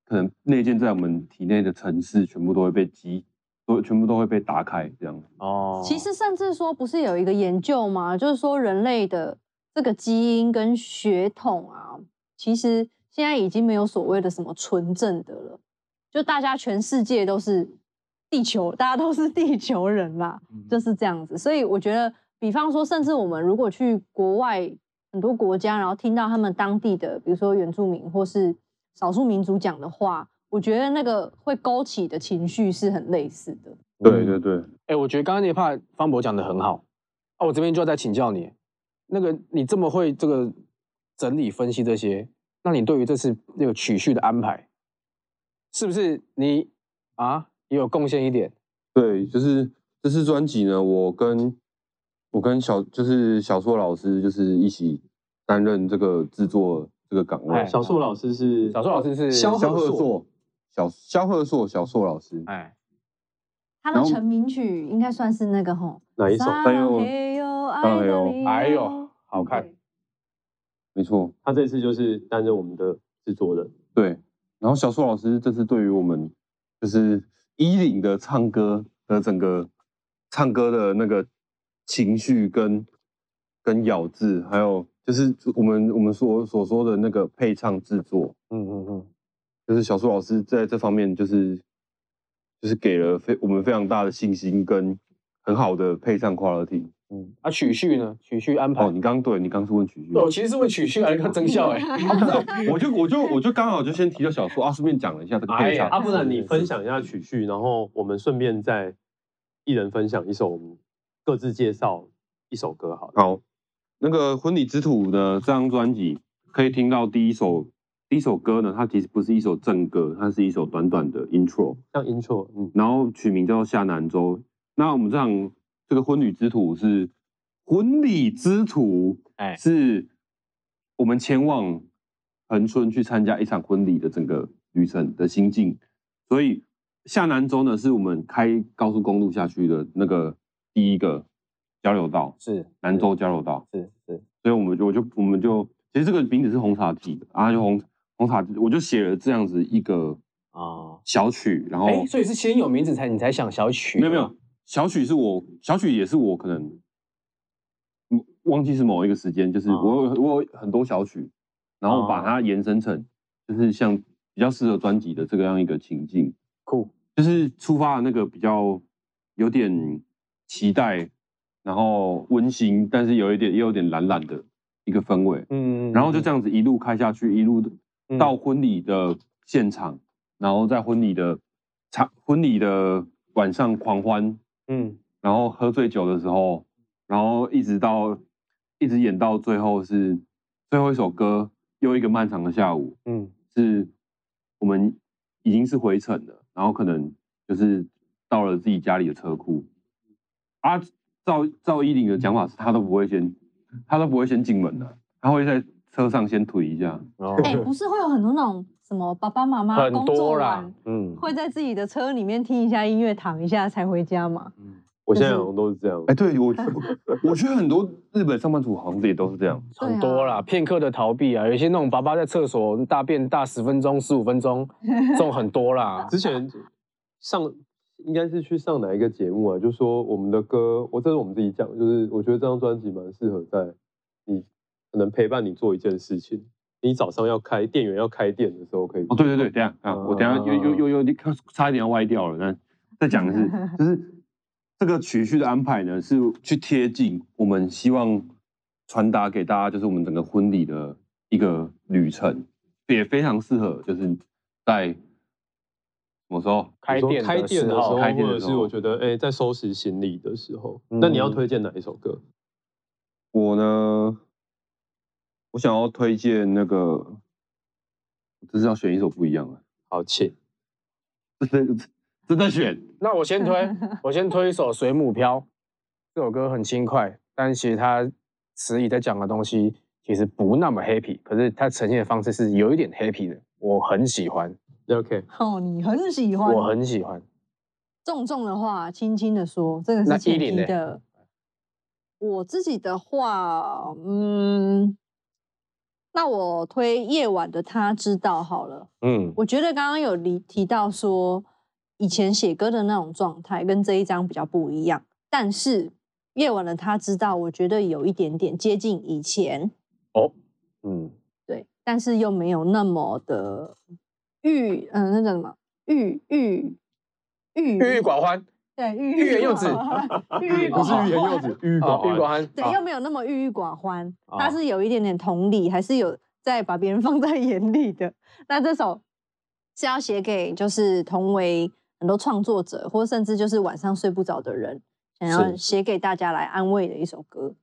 [0.03, 3.23] 可能内建在我们体内的城市，全部都会被激，
[3.69, 5.23] 都全部都会被打开，这样。
[5.37, 8.17] 哦，其实甚至说，不是有一个研究吗？
[8.17, 9.37] 就是说人类的
[9.75, 11.99] 这个基因跟血统啊，
[12.35, 15.59] 其实现在已经没有所谓的什么纯正的了，
[16.09, 17.69] 就大家全世界都是
[18.27, 21.37] 地球，大家都是地球人啦，就是这样子。
[21.37, 24.67] 所以我觉得，比方说，甚至我们如果去国外
[25.11, 28.55] 很多国家，然后听到他们当地的，比如说原住民或是
[28.95, 33.77] 少数民族讲的话，我觉得那个会勾起的情绪是很类似的。
[33.99, 36.83] 对对对，哎、我觉得刚刚那一 part 方博讲的很好，
[37.37, 38.51] 啊，我这边就要再请教你，
[39.07, 40.51] 那个你这么会这个
[41.17, 42.27] 整理分析这些，
[42.63, 44.69] 那你对于这次那个曲序的安排，
[45.73, 46.69] 是不是你
[47.15, 48.51] 啊也有贡献一点？
[48.93, 49.69] 对，就是
[50.01, 51.55] 这次专辑呢，我跟
[52.31, 55.01] 我跟小就是小硕老师就是一起
[55.45, 57.65] 担任这个制作这个岗位哎。
[57.65, 60.25] 小树老师是小树老师是萧萧贺硕，贺硕，
[60.69, 62.43] 小肖贺硕，小硕老师。
[62.47, 62.75] 哎，
[63.81, 66.45] 他的成名曲应该算是那个吼，哪一首？
[66.45, 69.69] 撒还有浪嘿哟，撒浪嘿哟的理由哎呦，好看，
[70.93, 73.71] 没错，他这次就是担任我们的制作人。
[73.93, 74.19] 对。
[74.59, 76.29] 然后小硕老师这次对于我们
[76.81, 77.23] 就是
[77.55, 79.69] 衣领的唱歌的整个
[80.29, 81.25] 唱歌的那个
[81.85, 82.85] 情绪跟
[83.63, 89.07] 跟咬字，还有就是我们我们所所说的那个配唱制作，嗯嗯嗯，
[89.69, 91.55] 就是小苏老师在这方面就是
[92.59, 94.97] 就是给了非我们非常大的信心跟
[95.43, 96.89] 很好的配唱 quality。
[97.11, 98.17] 嗯，啊，曲序呢？
[98.19, 98.83] 曲序安排？
[98.83, 101.79] 哦，你刚对你刚是问曲序，对我其实是问曲序还是看增效哎、
[102.73, 105.87] 我就我就我就刚好就先提到小说啊，顺便讲了一下这个配唱。
[105.87, 108.95] 啊，不然你分享一下曲序，然后我们顺便再
[109.65, 110.75] 一人分享一首，我们
[111.23, 112.07] 各自介绍
[112.49, 113.13] 一首歌好了。
[113.15, 113.39] 好，
[113.99, 116.19] 那个《婚礼之土》的，这张专辑
[116.51, 117.67] 可以听到第一首
[118.09, 124.37] 第一首歌呢，它其实不是一首正歌，它是一首短短的 intro，像 intro，嗯，然后取名叫做《下南州》。
[124.73, 125.51] 那我们这场
[125.87, 127.07] 这个婚礼之土是
[127.65, 130.09] 婚礼之土，哎是
[130.97, 131.83] 我们前往
[132.47, 135.77] 恒春去参加一场婚礼的整个旅程的心境。
[136.27, 136.63] 所以
[137.05, 140.35] 下南州呢，是我们开高速公路下去的那个
[140.73, 141.27] 第一个
[141.83, 143.67] 交流道，是南州交流道。
[143.71, 147.79] 是是，所以我们就我就我们就其实这个名字是红茶体的，然后就红
[148.19, 150.19] 红茶，我就写了这样子一个
[150.51, 153.97] 啊，小曲，然后哎、所以是先有名字才你才想小曲？
[153.97, 156.61] 没有没有，小曲是我小曲也是我可能
[158.09, 159.81] 嗯忘记是某一个时间，就是哦。
[159.81, 161.31] 我有我有很多小曲，
[161.79, 163.05] 然后把它延伸成
[163.47, 166.33] 就是像比较适合专辑的这个样一个情境，
[166.65, 168.81] 酷，就是出发的那个比较
[169.35, 170.01] 有点
[170.45, 171.09] 期待，
[171.63, 174.43] 然后温馨，但是有一点又有点懒懒的
[174.83, 177.79] 一个氛围，嗯然后就这样子一路开下去，一路嗯
[178.17, 179.99] 到婚礼的现场，
[180.37, 181.37] 然后在婚礼的
[181.91, 184.97] 场婚礼的晚上狂欢，嗯。
[185.21, 186.65] 然后喝醉酒的时候，
[187.05, 188.17] 然后一直到
[188.77, 190.17] 一直演到最后是
[190.69, 193.29] 最后一首歌，又一个漫长的下午，嗯。
[193.53, 193.89] 是
[194.59, 194.95] 我们
[195.43, 197.13] 已经是回程了，然后可能
[197.47, 197.85] 就是
[198.29, 199.65] 到了自己家里的车库。
[200.61, 200.79] 啊，
[201.25, 203.35] 赵赵依林的讲法是，他都不会先，
[203.87, 206.99] 他都不会先进门的，他会在车上先推一下。
[207.17, 214.51] 哦 哎、不是会有很多那种什么爸爸妈妈很工作多啦完，嗯，会在自己的车里面听一下音乐，躺一下才回家嘛？
[214.57, 214.75] 嗯
[215.05, 216.13] 我现在好像都是这样哎，。
[216.13, 216.53] 对我
[217.23, 219.59] 我觉得很多日本上班族好像也都是这样。
[219.79, 226.05] 对很多啦，啊片刻的逃避啊，有一些那种爸爸在厕所大便大十分钟、十五分钟，这种很多啦。
[226.11, 226.47] 之前
[227.21, 227.41] 上
[228.05, 229.57] 应该是去上哪一个节目啊？
[229.57, 233.73] 就说我们的歌，我这是我们自己讲，就是我觉得这张专辑蛮适合在你
[234.91, 236.45] 可能陪伴你做一件事情，
[236.81, 239.05] 你早上要开店员要开店的时候可以。
[239.09, 241.15] 哦，对对对，等下啊，我等下又又又又
[241.53, 242.55] 差一点要歪掉了，那
[242.99, 244.21] 再讲一次， 就是
[244.79, 248.25] 这个曲序的安排呢，是去贴近我们希望
[248.87, 250.95] 传达给大家，就是我们整个婚礼的
[251.29, 252.45] 一个旅程，
[252.87, 254.17] 也非常适合，就是
[254.65, 254.97] 在什
[256.29, 262.21] 么时候开店开店的时候，开店或的时候者是我觉得哎、在收拾行李的时候，嗯那你要推荐哪一首歌？
[263.31, 264.17] 我呢，
[265.51, 267.17] 我想要推荐那个，
[268.51, 270.35] 这是要选一首不一样的，好，请。
[271.49, 271.85] 真的
[272.27, 273.69] 真的选，那我先推，
[274.03, 275.37] 我先推一首《水母漂》
[276.13, 278.11] 这首歌很轻快，但其实它
[278.55, 284.53] 词语在讲的东西其实不那么 happy，可是它呈现的方式是有一点 happy 的，我很喜欢
[284.89, 287.21] ，OK，哦，你很喜欢，我很喜欢。
[288.03, 291.01] 重重的话，轻轻的说，这个是前依林嘞提的。
[292.17, 294.97] 我自己的话，嗯，
[296.11, 298.87] 那我推夜晚的他知道好了。
[299.01, 301.43] 嗯，我觉得刚刚有提提到说，
[301.97, 305.91] 以前写歌的那种状态跟这一张比较不一样，但是
[306.33, 309.71] 夜晚的他知道，我觉得有一点点接近以前，
[310.13, 310.31] 哦
[310.83, 311.11] 嗯，
[311.45, 313.77] 对，但是又没有那么的
[314.41, 315.55] 郁，嗯、那叫什么？
[315.85, 316.77] 郁郁
[317.53, 318.45] 郁郁郁寡欢，
[318.79, 319.73] 对，郁欲言又止止，
[320.41, 322.15] 郁郁不是寡欲言又止，欲啊，郁寡欢。
[322.15, 328.13] 寡欢，对，啊又没有那么郁郁寡欢，它啊是有一点点同理，还是有在把别人放在眼里的。
[328.47, 329.01] 那这首
[329.75, 334.81] 是要写给就是同为很多创作者，或甚至就是晚上睡不着的人，
[335.19, 337.53] 想要写给大家来安慰的一首歌。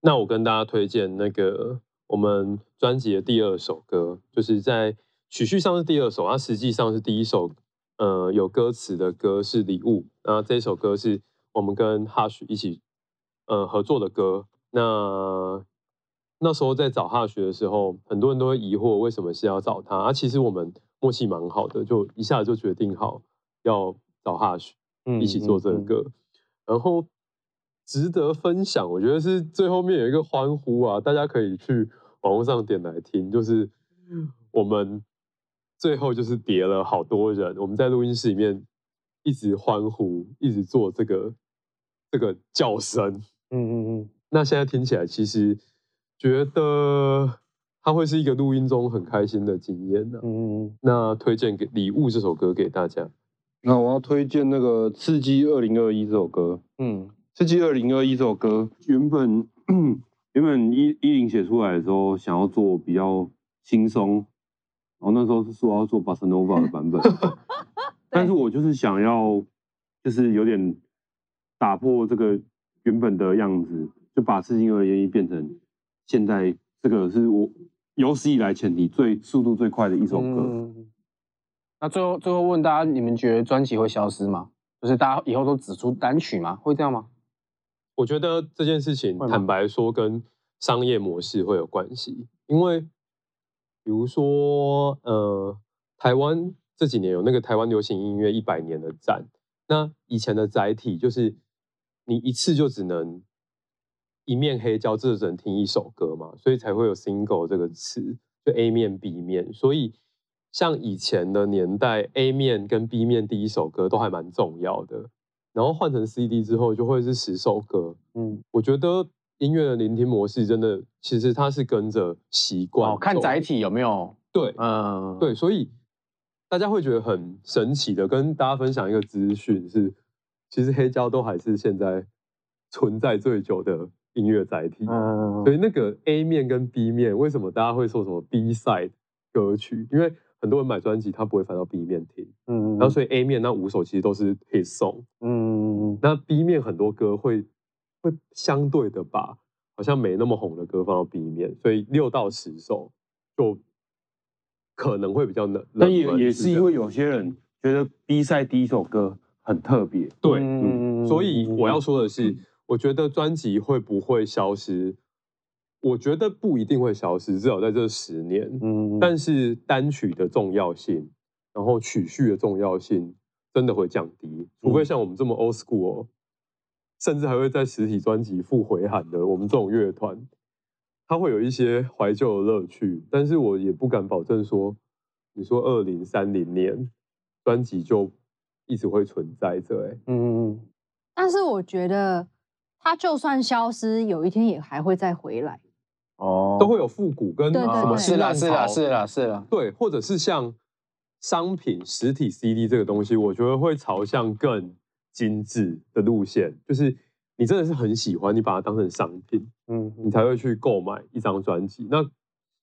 [0.00, 4.96] 那我跟大家推荐那个我们专辑的第二首歌，就是在
[5.28, 7.50] 曲序上是第二首，它实际上是第一首，
[7.98, 12.80] 呃，有歌词的歌是《礼物》，那这首歌是我们跟 Hush 一起
[13.46, 14.46] 呃合作的歌。
[14.70, 15.64] 那
[16.38, 23.22] 那时候在找 Hush 的时候，很多人都会疑惑为什么是要找他，啊，其实我们默契蛮好的，就一下子就决定好
[23.62, 24.72] 要找 Hush。
[25.06, 26.02] 嗯一起做这个嗯歌，
[26.64, 27.06] 然后
[27.84, 31.90] 值得分享，我觉得是最后面有一个欢呼啊，大家可以去
[32.22, 33.70] 网络上点来听，就是
[34.50, 35.04] 我们
[35.76, 38.66] 最后就是叠了好多人，我们在录音室里面
[39.24, 41.34] 一直欢呼，一直做这个
[42.12, 45.58] 这个叫声，嗯嗯嗯，那现在听起来其实
[46.16, 47.40] 觉得
[47.82, 53.10] 它会是一个录音中很开心的经验呢、嗯嗯那推荐给《礼物》这首歌给大家。
[53.62, 59.48] 那我要推荐那个《刺激二零二一》这首歌，嗯《刺激二零二一》这首歌原本
[60.34, 63.30] 原本一一零写出来的时候，想要做比较
[63.62, 64.26] 轻松，
[64.98, 67.00] 然后那时候是说要做巴塞诺瓦的版本，
[68.14, 69.44] 但是我就是想要
[70.04, 70.76] 就是有点
[71.58, 72.40] 打破这个
[72.84, 75.58] 原本的样子，就把《刺激二零二一》变成
[76.06, 77.50] 现在这个是我
[77.96, 80.26] 有史以来前提最速度最快的一首歌。
[80.46, 80.90] 嗯
[81.80, 84.50] 那最后最后问大家，你们觉得专辑会消失吗？
[84.80, 86.54] 就是大家以后都只出单曲吗？
[86.54, 87.08] 会这样吗？
[87.96, 90.22] 我觉得这件事情坦白说跟
[90.60, 92.80] 商业模式会有关系，因为
[93.82, 95.58] 比如说呃，
[95.98, 99.26] 台湾这几年有那个台湾流行音乐一百年的展，
[99.68, 101.36] 那以前的载体就是
[102.06, 103.22] 你一次就只能
[104.24, 109.94] 一面黑胶，这只能听一首歌嘛，所以才会有 single 这个词，就 A 面 B 面，所以
[110.52, 115.10] 像以前的年代，A 面跟 B 面第一首歌都还蛮重要的。
[115.52, 117.94] 然后换成 CD 之后，就会是十首歌。
[118.14, 119.08] 嗯，我觉得
[119.38, 125.70] 音乐的聆听模式真的，其实它是跟着习惯哦，看走载体有没有，对嗯，对，所以
[126.54, 129.92] 大家会觉得很神奇的，跟大家分享一个资讯是，
[130.50, 132.06] 其实黑胶都还是现在
[132.70, 134.86] 存在最久的音乐载体。
[134.88, 138.92] 嗯，所以那个 A 面跟 B 面，为什么大家会说什么 B side
[139.32, 139.88] 歌曲？
[139.90, 147.44] 因为很多人买专辑他不会翻到 B 面听，嗯，然后所以 A 面那五首其实都是 hit song，嗯，那 B 面很多歌会
[148.00, 149.36] 会相对的把
[149.74, 152.92] 好像没那么红的歌放到 B 面，所以六到十首
[153.36, 153.58] 就
[154.74, 155.64] 可能会比较冷。
[155.78, 164.96] 但也也是因为有些人觉得 B 赛第一首歌很特别，对，嗯所以我要说的是，我觉得专辑会不会消失？
[165.80, 168.50] 我觉得不一定会消失，至少在这十年。
[168.62, 171.10] 嗯，但是单曲的重要性，
[171.52, 173.14] 然后曲序的重要性
[173.52, 176.06] 真的会降低，除非像我们这么 old school，、
[177.00, 180.26] 甚至还会在实体专辑附回函的，我们这种乐团，
[181.06, 184.74] 它会有一些怀旧的乐趣，但是我也不敢保证说，
[185.34, 186.90] 你说二零三零年
[187.44, 188.10] 专辑就
[188.66, 190.60] 一直会存在着、欸，嗯嗯嗯，
[191.14, 192.26] 但是我觉得
[192.78, 195.60] 它就算消失，有一天也还会再回来。
[196.16, 200.54] 哦，都会有复古跟什么是啦是啦啦是啦是啦，对，或者是像
[201.20, 204.74] 商品实体 CD 这个东西，我觉得会朝向更
[205.12, 206.96] 精致的路线，就是
[207.36, 211.88] 你真的是很喜欢，你把它当成商品，嗯你才会去购买一张专辑。
[211.90, 212.04] 那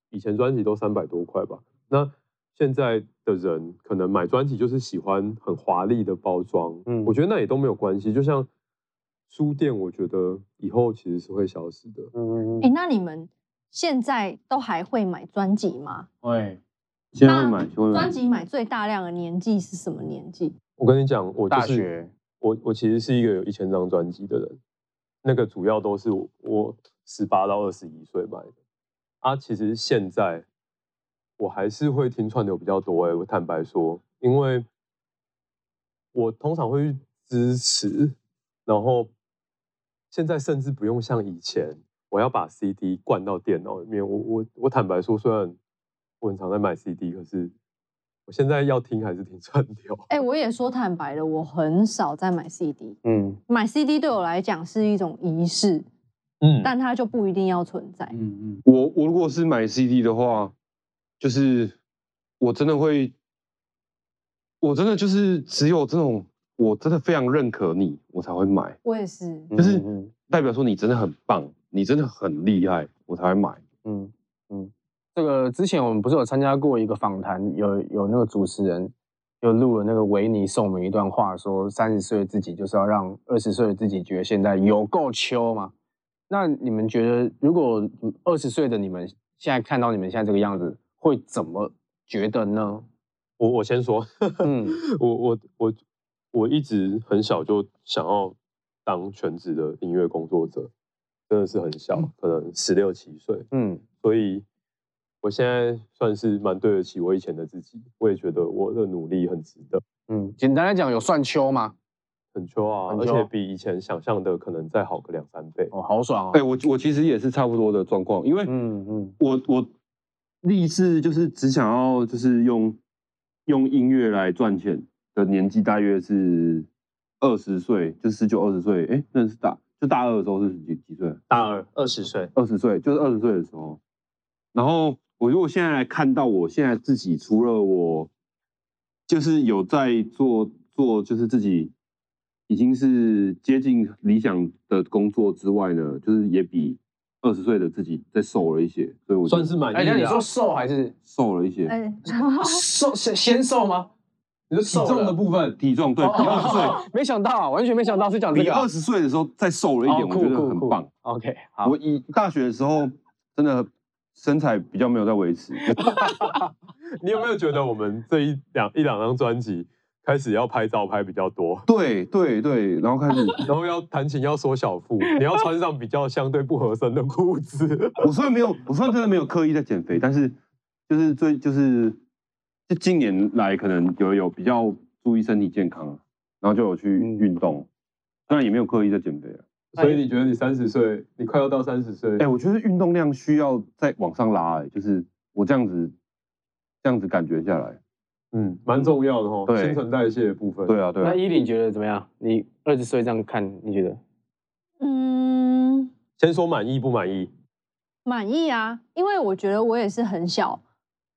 [0.09, 1.59] 以前专辑都三百多块吧，
[1.89, 2.09] 那
[2.53, 8.13] 现在的人可能买专辑就是喜欢很华丽的包装，嗯我觉得那也都没有关系。
[8.13, 8.47] 就像
[9.30, 12.03] 书店，我觉得以后其实是会消失的。
[12.13, 13.28] 嗯哎、那你们
[13.69, 16.09] 现在都还会买专辑吗？
[16.19, 16.61] 会，
[17.13, 18.11] 现在会买，就会买专。
[18.11, 20.53] 辑买最大量的年纪是什么年纪？
[20.76, 22.09] 我跟你讲，我就是大学
[22.41, 24.59] 我我其实是一个有一千张专辑的人，
[25.21, 26.75] 那个主要都是我
[27.05, 28.53] 十八到二十一岁买的
[29.19, 29.35] 啊。
[29.35, 30.43] 其实现在
[31.37, 34.65] 我还是会听串流比较多哎、我坦白说，因为
[36.11, 38.15] 我通常会去支持，
[38.65, 39.07] 然后
[40.09, 41.77] 现在甚至不用像以前，
[42.09, 44.07] 我要把 CD 灌到电脑里面。
[44.07, 45.55] 我我我坦白说，虽然
[46.19, 47.51] 我很常在买 CD，可是
[48.32, 49.99] 我现在要听还是听串流。
[50.07, 52.95] 哎、我也说坦白的，我很少在买 CD。
[53.03, 55.84] 嗯买 CD 对我来讲是一种仪式，
[56.39, 58.05] 嗯但它就不一定要存在。
[58.13, 60.49] 嗯嗯，我我如果是买 CD 的话，
[61.19, 61.69] 就是
[62.38, 63.11] 我真的会，
[64.61, 66.25] 我真的就是只有这种
[66.55, 73.49] 我真的非常认可你，我才会买，我也是，就是嗯代表说你真的很棒，你真的很厉害，我才会买。
[73.84, 74.09] 嗯
[74.51, 74.71] 嗯，
[75.14, 78.91] 这个之前我们不是有参加过一个访谈，有有那个主持人
[79.41, 85.74] 又录了那个维尼送我们一段话，说三十岁的自己就是要让二十岁的自己觉得现在有够秋嘛。
[86.30, 87.86] 那你们觉得，如果
[88.24, 89.05] 二十岁的你们
[89.38, 91.74] 现在看到你们现在这个样子，会怎么
[92.05, 92.82] 觉得呢？
[93.38, 94.05] 我我先说，
[94.39, 94.66] 嗯
[95.01, 95.74] 我我我
[96.32, 98.34] 我一直很小就想要
[98.86, 100.70] 当全职的音乐工作者，
[101.28, 104.41] 真的是很小，可能十六七岁，嗯所以
[105.22, 111.76] 我现在算是蛮对得起我以前的自己，我也觉得我的努力很值得，嗯，简单来讲，有算秋吗？
[112.34, 115.67] 很秋啊，秋而且比以前想象的可能再好个两三倍。
[115.72, 116.32] 哦，好爽啊。
[116.34, 119.67] 哎、我我其实也是差不多的状况，因为嗯嗯我我
[120.41, 122.76] 立志就是只想要就是用
[123.45, 124.82] 用音乐来赚钱
[125.13, 126.65] 的年纪大约是
[127.19, 131.13] 二十岁，就十九二十岁，哎，那是大就大二的时候是几几岁？
[131.28, 133.80] 大二二十岁，二十岁，就是二十岁的时候。
[134.53, 138.09] 然后我如果现在来看到我现在自己，除了我
[139.05, 141.72] 就是有在做做，就是自己
[142.47, 146.80] 已经是接近理想的工作之外呢，就是也比
[147.22, 151.67] 二十岁的自己再瘦了一些，所以我算是满意哎，那你的啊说瘦还是瘦了一些。
[151.67, 151.93] 哎、
[152.43, 153.91] 瘦先先瘦吗？
[154.49, 156.61] 你说体重的部分，体重对比二十 岁，
[156.95, 160.89] 没想到啊，完全没想到是讲这个二十岁的时候再瘦了一点，哦我觉得酷酷酷很棒。
[161.01, 162.89] OK，好我，以大学的时候
[163.36, 163.63] 真的
[164.16, 165.53] 身材比较没有在维持，
[167.01, 169.66] 你有没有觉得我们这一两一两张专辑
[170.03, 177.91] 开始要拍照拍比较多，对对对，然后开始然后要弹琴要缩小腹，你要穿上比较相对不合身的裤子。
[178.05, 180.32] 我虽然没有，我虽然真的没有刻意在减肥，但是
[180.89, 181.91] 就是最就是
[182.68, 185.99] 就近年来可能有有比较注意身体健康，
[186.39, 187.68] 然后就有去嗯运动，
[188.28, 189.39] 当然也没有刻意在减肥啊。
[189.74, 195.89] 所以你觉得你三十岁，你快要到三十岁，哎、我觉得运动量需要再往上拉、哎，就是我这样子
[196.84, 197.80] 这样子感觉下来，
[198.34, 200.67] 嗯，蛮重要的哦，对新陈代谢的部分。
[200.67, 202.05] 对啊对啊那，依琳觉得怎么样？
[202.17, 203.97] 你二十岁这样看，你觉得？
[204.80, 207.30] 嗯，先说满意不满意？
[208.03, 210.59] 满意啊，因为我觉得我也是很小，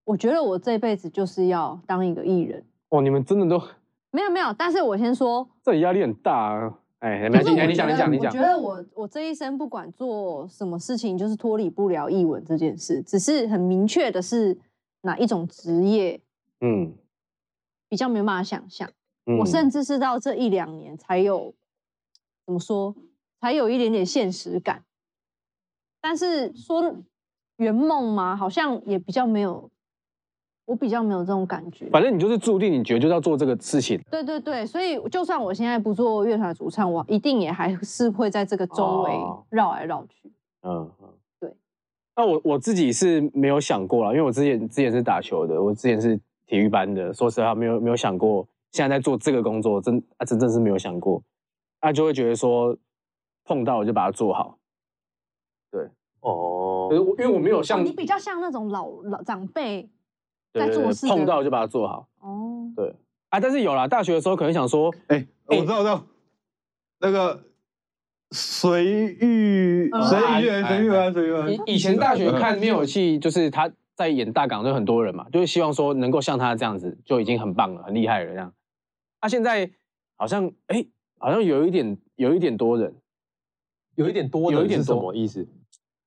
[0.05, 2.65] 我觉得我这辈子就是要当一个艺人。
[2.91, 3.61] 哦，你们真的都
[4.13, 6.79] 没有没有，但是我先说，这里压力很大啊。
[7.01, 8.41] 哎，没关系，你讲，你讲，你讲我觉。
[8.41, 14.59] 得我我这一生不管做什么事情，就是脱离不了译文这件事，只是很明确的是
[15.03, 16.21] 哪一种职业
[16.61, 16.95] 嗯，
[17.89, 18.91] 比较没有办法想象。
[19.27, 21.55] 嗯我甚至是到这一两年才有
[22.47, 22.95] 怎么说，
[23.41, 24.85] 才有一点点现实感。
[26.01, 26.97] 但是说
[27.57, 28.37] 圆梦嘛？
[28.37, 29.71] 好像也比较没有，
[30.67, 31.89] 我比较没有这种感觉。
[31.91, 34.01] 反正你就是注定，你觉得就是要做这个事情。
[34.11, 40.33] 对对对，所以就算我现在不做乐团主唱，我一定也还是会在这个周围哦绕来绕去。
[40.63, 41.09] 嗯，嗯
[41.39, 41.55] 对。
[42.17, 51.23] 那我我自己是没有想过啦，因为我之前之前是打球的，我之前是体育班的，说实话没有没有想过现在在做这个工作，真啊真正是没有想过，
[51.81, 52.75] 啊就会觉得说，
[53.45, 54.57] 碰到我就把它做好。
[55.71, 55.89] 对
[56.21, 59.91] 哦可是我因为我没有像哦你比较像那种老老长辈
[60.55, 62.09] 在对对对做事碰到就把它做好。
[62.21, 62.95] 哦，对
[63.29, 66.07] 啊，但是有啦，大学的时候可能想说，哎，我知道，我知道，
[67.01, 67.43] 那个
[68.31, 78.53] 随遇嗯随遇而随遇而随遇而以以前大学看灭火器，就是他在演大港，就很多人嘛，就是希望说能够像他这样子，就已经很棒了，很厉害了这样。
[79.21, 79.71] 他、现在
[80.17, 80.87] 好像哎、
[81.19, 82.95] 好像有一点有一点多人，
[83.97, 85.47] 有一点多有一点什么意思？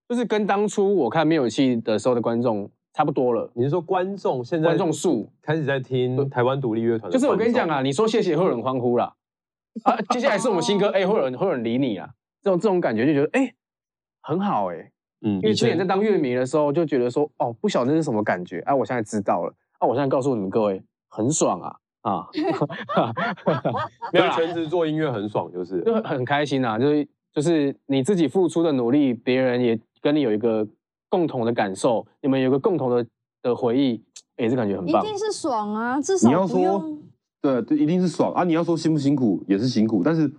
[0.08, 3.48] 就是跟当初我看灭火器的时候的观众差不多了。
[3.54, 7.12] 你是说观众现在观众数开始在听台湾独立乐团？
[7.12, 9.14] 就是我跟你讲啊，，你说谢谢会有人欢呼啦，
[9.86, 12.10] 啊，接下来是我们新歌，哎、会有人会有人理你啊，
[12.42, 13.54] 这种这种感觉就觉得哎、
[14.24, 14.92] 很好哎、
[15.22, 22.28] 嗯，因为之前在当乐迷的时候，就觉得说，哦，不晓得那是什么感觉啊，我现在知道了，啊，我现在告诉你们各位，很爽啊啊，
[24.12, 30.68] 没有，全职做音乐很爽，就是就很很开心啊，就是就是你自己付出的努力，别人也跟你有一个
[31.10, 33.06] 共同的感受，你们有个共同的
[33.42, 34.04] 的回忆，
[34.38, 35.04] 也是感觉很棒。
[35.04, 37.02] 一定是爽啊，至少你要说不用
[37.42, 38.44] 对，一定是爽啊！
[38.44, 40.32] 你要说辛不辛苦也是辛苦，但是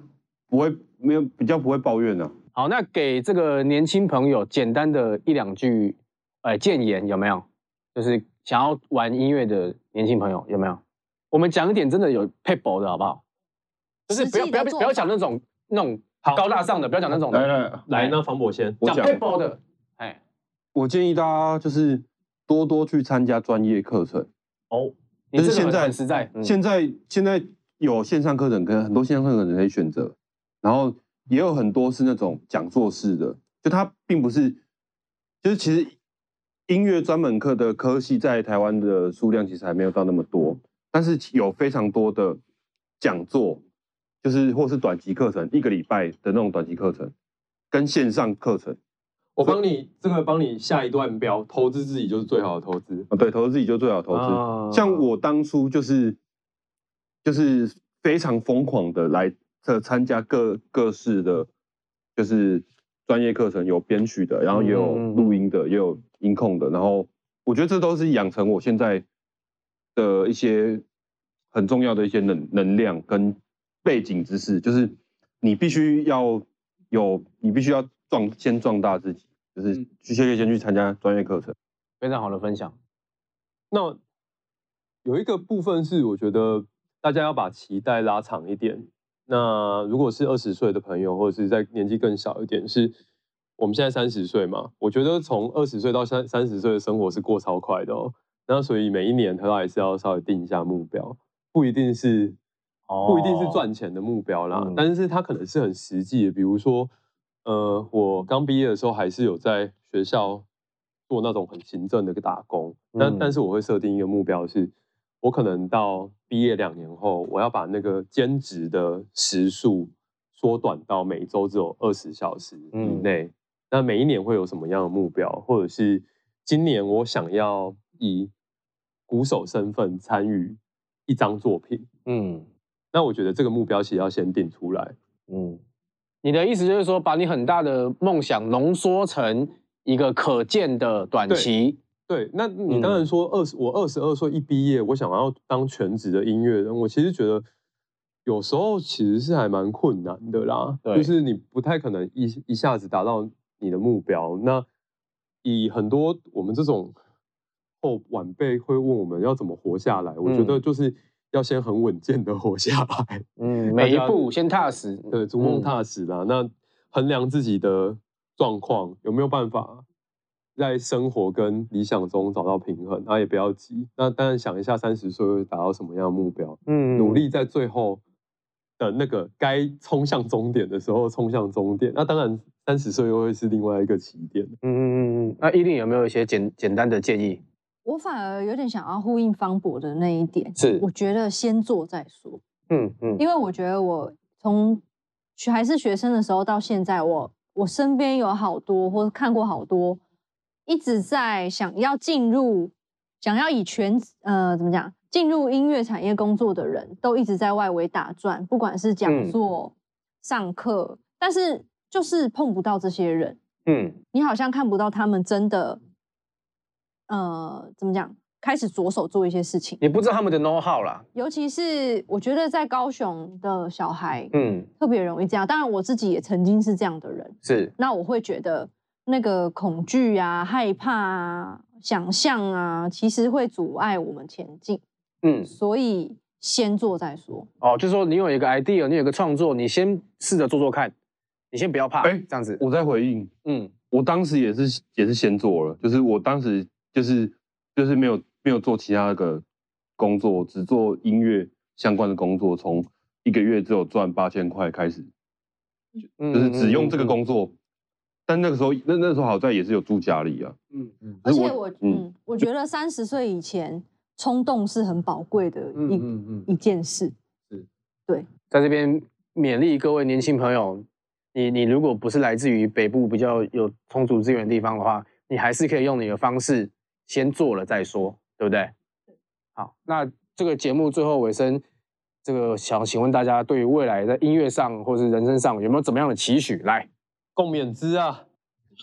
[0.48, 2.30] 不会没有比较不会抱怨啊。
[2.52, 5.96] 好，那给这个年轻朋友简单的一两句，
[6.42, 7.42] 呃，建言有没有？
[7.94, 10.78] 就是想要玩音乐的年轻朋友有没有？
[11.30, 13.22] 我们讲一点真的有配薄的好不好？
[14.08, 16.00] 就是不要不要不要讲那种那种
[16.36, 19.58] 高大上的，不要讲那种来的，来，来，那房博先，我讲配薄的，哎，
[20.72, 22.02] 我建议大家就是
[22.46, 24.26] 多多去参加专业课程。
[24.68, 24.92] 哦，
[25.30, 27.44] 你这个很就是现在很实在，嗯现在现在
[27.78, 30.14] 有线上课程跟很多线上课程可以选择，
[30.60, 30.94] 然后
[31.28, 34.50] 也有很多是那种讲座式的，就它并不是，
[35.42, 35.86] 就是其实
[36.66, 40.58] 音乐专门课的科系在台湾的数量其实还没有到那么多，
[40.90, 42.36] 但是有非常多的
[43.00, 43.62] 讲座，
[44.22, 47.10] 就是或是短期课程，一个礼拜的那种短期课程，
[47.70, 48.76] 跟线上课程
[49.38, 53.06] 我帮你这个帮你下一段标，投资自己就是最好的投资。
[53.08, 54.20] 啊，对，投资自己就是最好的投资。
[54.20, 56.16] 啊像我当初就是
[57.22, 57.72] 就是
[58.02, 59.32] 非常疯狂的来
[59.62, 61.46] 这参加各各式的，
[62.16, 62.64] 就是
[63.06, 67.06] 专业课程，有编曲的，然后也有嗯录音的，也有音控的，然后
[67.44, 69.04] 我觉得这都是养成我现在
[69.94, 70.82] 的一些
[71.52, 73.36] 很重要的一些能能量跟
[73.84, 74.90] 背景知识，就是
[75.38, 76.42] 你必须要
[76.88, 79.26] 有，你必须要壮先壮大自己，
[79.60, 81.52] 就是嗯去先先去参加专业课程。
[81.98, 82.72] 非常好的分享。
[83.70, 83.98] 那
[85.02, 86.64] 有一个部分是，我觉得
[87.00, 88.86] 大家要把期待拉长一点。
[89.26, 92.92] 那如果是二十岁的朋友，或者是在年纪更小一点，是
[93.56, 94.70] 我们现在三十岁嘛？
[94.78, 98.14] 我觉得从二十岁到三三十岁的生活是过超快的哦。
[98.46, 101.16] 那所以每一年他还是要稍微定一下目标，
[101.52, 102.34] 不一定是
[102.86, 106.88] 不一定是赚钱的目标啦，嗯但是它可能是很实际的，比如说，
[107.48, 110.44] 呃，我刚毕业的时候还是有在学校
[111.08, 113.16] 做那种很行政的一个打工，但、嗯。
[113.18, 114.70] 但是我会设定一个目标是，
[115.20, 119.88] 我可能到毕业两年后，我要把那个兼职的时数
[120.34, 123.00] 缩短到每周只有二十小时以嗯。
[123.00, 123.30] 内。
[123.70, 126.02] 那每一年会有什么样的目标，或者是
[126.44, 128.30] 今年我想要以
[129.06, 130.54] 鼓手身份参与
[131.06, 132.44] 一张作品，嗯。
[132.92, 134.94] 那我觉得这个目标其实要先定出来。
[135.28, 135.58] 嗯，
[136.22, 139.48] 你的意思就是说，把你很大的梦想浓缩成
[139.84, 141.78] 一个可见的短期。
[142.06, 147.42] 对，那你嗯当然说二十、我二十二岁一毕业，我想要当全职的音乐人，我其实觉得
[148.24, 150.78] 有时候其实是还蛮困难的啦。
[150.82, 154.38] 对就是你不太可能一一下子达到你的目标。
[154.42, 154.64] 那
[155.42, 156.92] 以很多我们这种
[157.80, 160.94] 后晚辈会问我们要怎么活下来，我觉得嗯就是
[161.32, 163.24] 要先很稳健的活下来。
[163.36, 164.96] 嗯，每一步先踏实。
[165.10, 166.24] 对，逐梦嗯踏实啦。
[166.26, 166.48] 那
[166.90, 167.96] 衡量自己的
[168.36, 169.84] 状况，有没有办法
[170.56, 173.02] 在生活跟理想中找到平衡？
[173.06, 173.86] 那，也不要急。
[173.96, 176.58] 那当然想一下，三十岁会达到什么样的目标？
[176.66, 178.00] 嗯努力在最后
[178.78, 181.92] 的那个该冲向终点的时候冲向终点。
[181.94, 184.46] 那当然，三十岁又会是另外一个起点。
[184.62, 185.36] 嗯嗯嗯嗯。
[185.38, 187.42] 那依林有没有一些简简单的建议？
[187.88, 190.78] 我反而有点想要呼应方博的那一点，是。
[190.82, 193.16] 我觉得先做再说，嗯嗯。
[193.18, 194.82] 因为我觉得我从
[195.34, 199.98] 学还是学生的时候到现在，我我身边有好多或者看过好多
[200.66, 202.70] 一直在想要进入，
[203.22, 209.32] 想要以全呃怎么讲进入音乐产业工作的人，都一直在外围打转，不管是讲嗯。
[209.32, 209.72] 座、
[210.20, 213.38] 上课，但是就是碰不到这些人。
[213.64, 213.94] 嗯。
[214.12, 215.80] 你好像看不到他们真的，
[217.08, 219.76] 呃，怎么讲，开始着手做一些事情。
[219.80, 225.46] 你不知道他们的 know how 啦，尤其是我觉得在高雄的小孩，嗯，特别容易这样。
[225.46, 228.68] 当然我自己也曾经是这样的人，是，那我会觉得
[229.06, 234.80] 那个恐惧啊、害怕啊、想象啊，其实会阻碍我们前进。
[235.22, 237.44] 嗯，所以先做再说。
[237.58, 240.92] 哦，就是说你有一个 idea，你有一个创作，你先试着做做看，
[241.50, 247.32] 你先不要怕，哎这样子，我在回应，嗯我当时也是也是先做了，就是我当时就是
[247.74, 249.42] 就是没有没有做其他的
[249.96, 252.84] 工作，只做音乐相关的工作，从
[253.24, 255.04] 一个月只有赚八千块开始，
[256.18, 257.50] 嗯就是只用这个嗯工作。
[258.26, 263.82] 但那个时候，那那时候好在也是有住家里啊，嗯嗯而且我嗯，我觉得三十岁以前
[264.18, 267.10] 冲动是很宝贵的嗯一、嗯嗯，一件事。
[267.50, 267.66] 是。
[268.06, 269.00] 对在这边
[269.34, 270.84] 勉励各位年轻朋友，
[271.32, 276.68] 你你如果不是来自于北部比较有充足资源的地方的话，你还是可以用你的方式
[277.08, 278.70] 先做了再说，对不对？
[279.54, 281.60] 好，那这个节目最后尾声，
[282.22, 286.58] 这个想请问大家，对于未来在音乐上或是人生上有没有怎么样的期许？
[286.58, 286.88] 来，
[287.34, 288.26] 共勉之啊。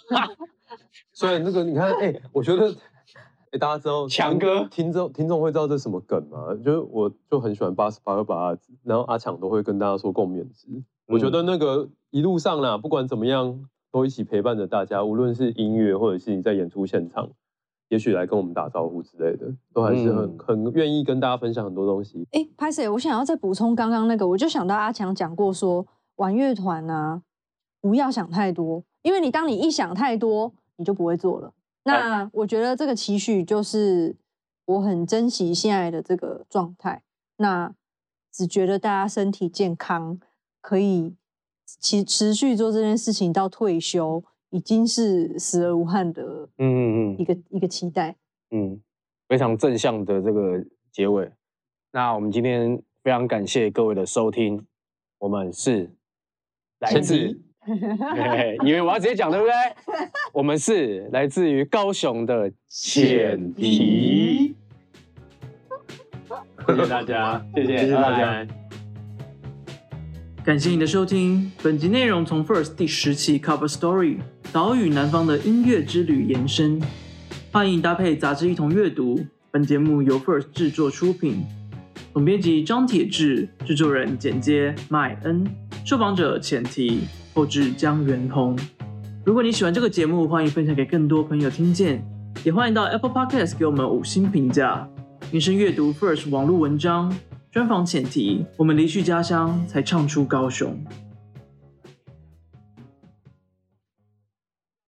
[1.13, 2.75] 所以那个你看，哎、我觉得，
[3.51, 6.53] 哎、大家知道强哥听众听众会知道这是什么梗吗？
[6.65, 10.67] 就是我就很喜欢八十八个八然后阿强都会跟大家说共勉之。
[11.05, 17.29] 我觉得那个一路上啦，不管怎么样，都一起陪伴着大家，无论是音乐或者是你在演出现场，
[17.89, 22.27] 也许来跟我们打招呼之类的，都还是很、嗯很愿意跟大家分享很多东西。
[22.31, 22.89] 哎，拍谁？
[22.89, 27.21] 我想要再补充刚刚那个，我就想到阿强讲过说，玩乐团啊，
[27.81, 31.53] 不要想太多，因为你当你一想太多，你就不会做了。
[31.83, 34.15] 那我觉得这个期许就是
[34.65, 37.03] 我很珍惜现在的这个状态，
[37.37, 37.71] 那
[38.33, 40.19] 只觉得大家身体健康，
[40.59, 41.15] 可以
[41.79, 44.23] 持持续做这件事情到退休，
[44.55, 46.23] 已经是死而无憾的
[46.57, 48.15] 嗯嗯嗯一个、一个期待。
[48.51, 48.79] 嗯，
[49.27, 51.29] 非常正向的这个结尾。
[51.91, 54.65] 那我们今天非常感谢各位的收听，
[55.19, 55.91] 我们是
[56.79, 57.43] 来自 前提，
[58.15, 59.53] 嘿以为我要直接讲对不对？
[60.31, 64.55] 我们是来自于高雄的前提，
[66.65, 68.47] 谢谢大家， 谢谢谢谢大家
[70.45, 74.19] 感谢你的收听，本集内容从 First 第十期 Cover Story
[74.55, 76.81] 岛屿南方的音乐之旅延伸，
[77.51, 79.19] 欢迎搭配杂志一同阅读。
[79.51, 81.43] 本节目由 First 制作出品，
[82.13, 85.45] 总编辑张铁志，制作人剪接麦恩，
[85.83, 87.01] 受访者前提，
[87.33, 88.57] 后制江元通。
[89.25, 92.01] 如果你喜欢这个节目，欢迎分享给更多朋友听见，
[92.45, 94.87] 也欢迎到 Apple Podcast 给我们五星评价。
[95.33, 97.13] 延伸阅读 First 网络文章，
[97.51, 100.81] 专访前提，我们离去家乡，才唱出高雄。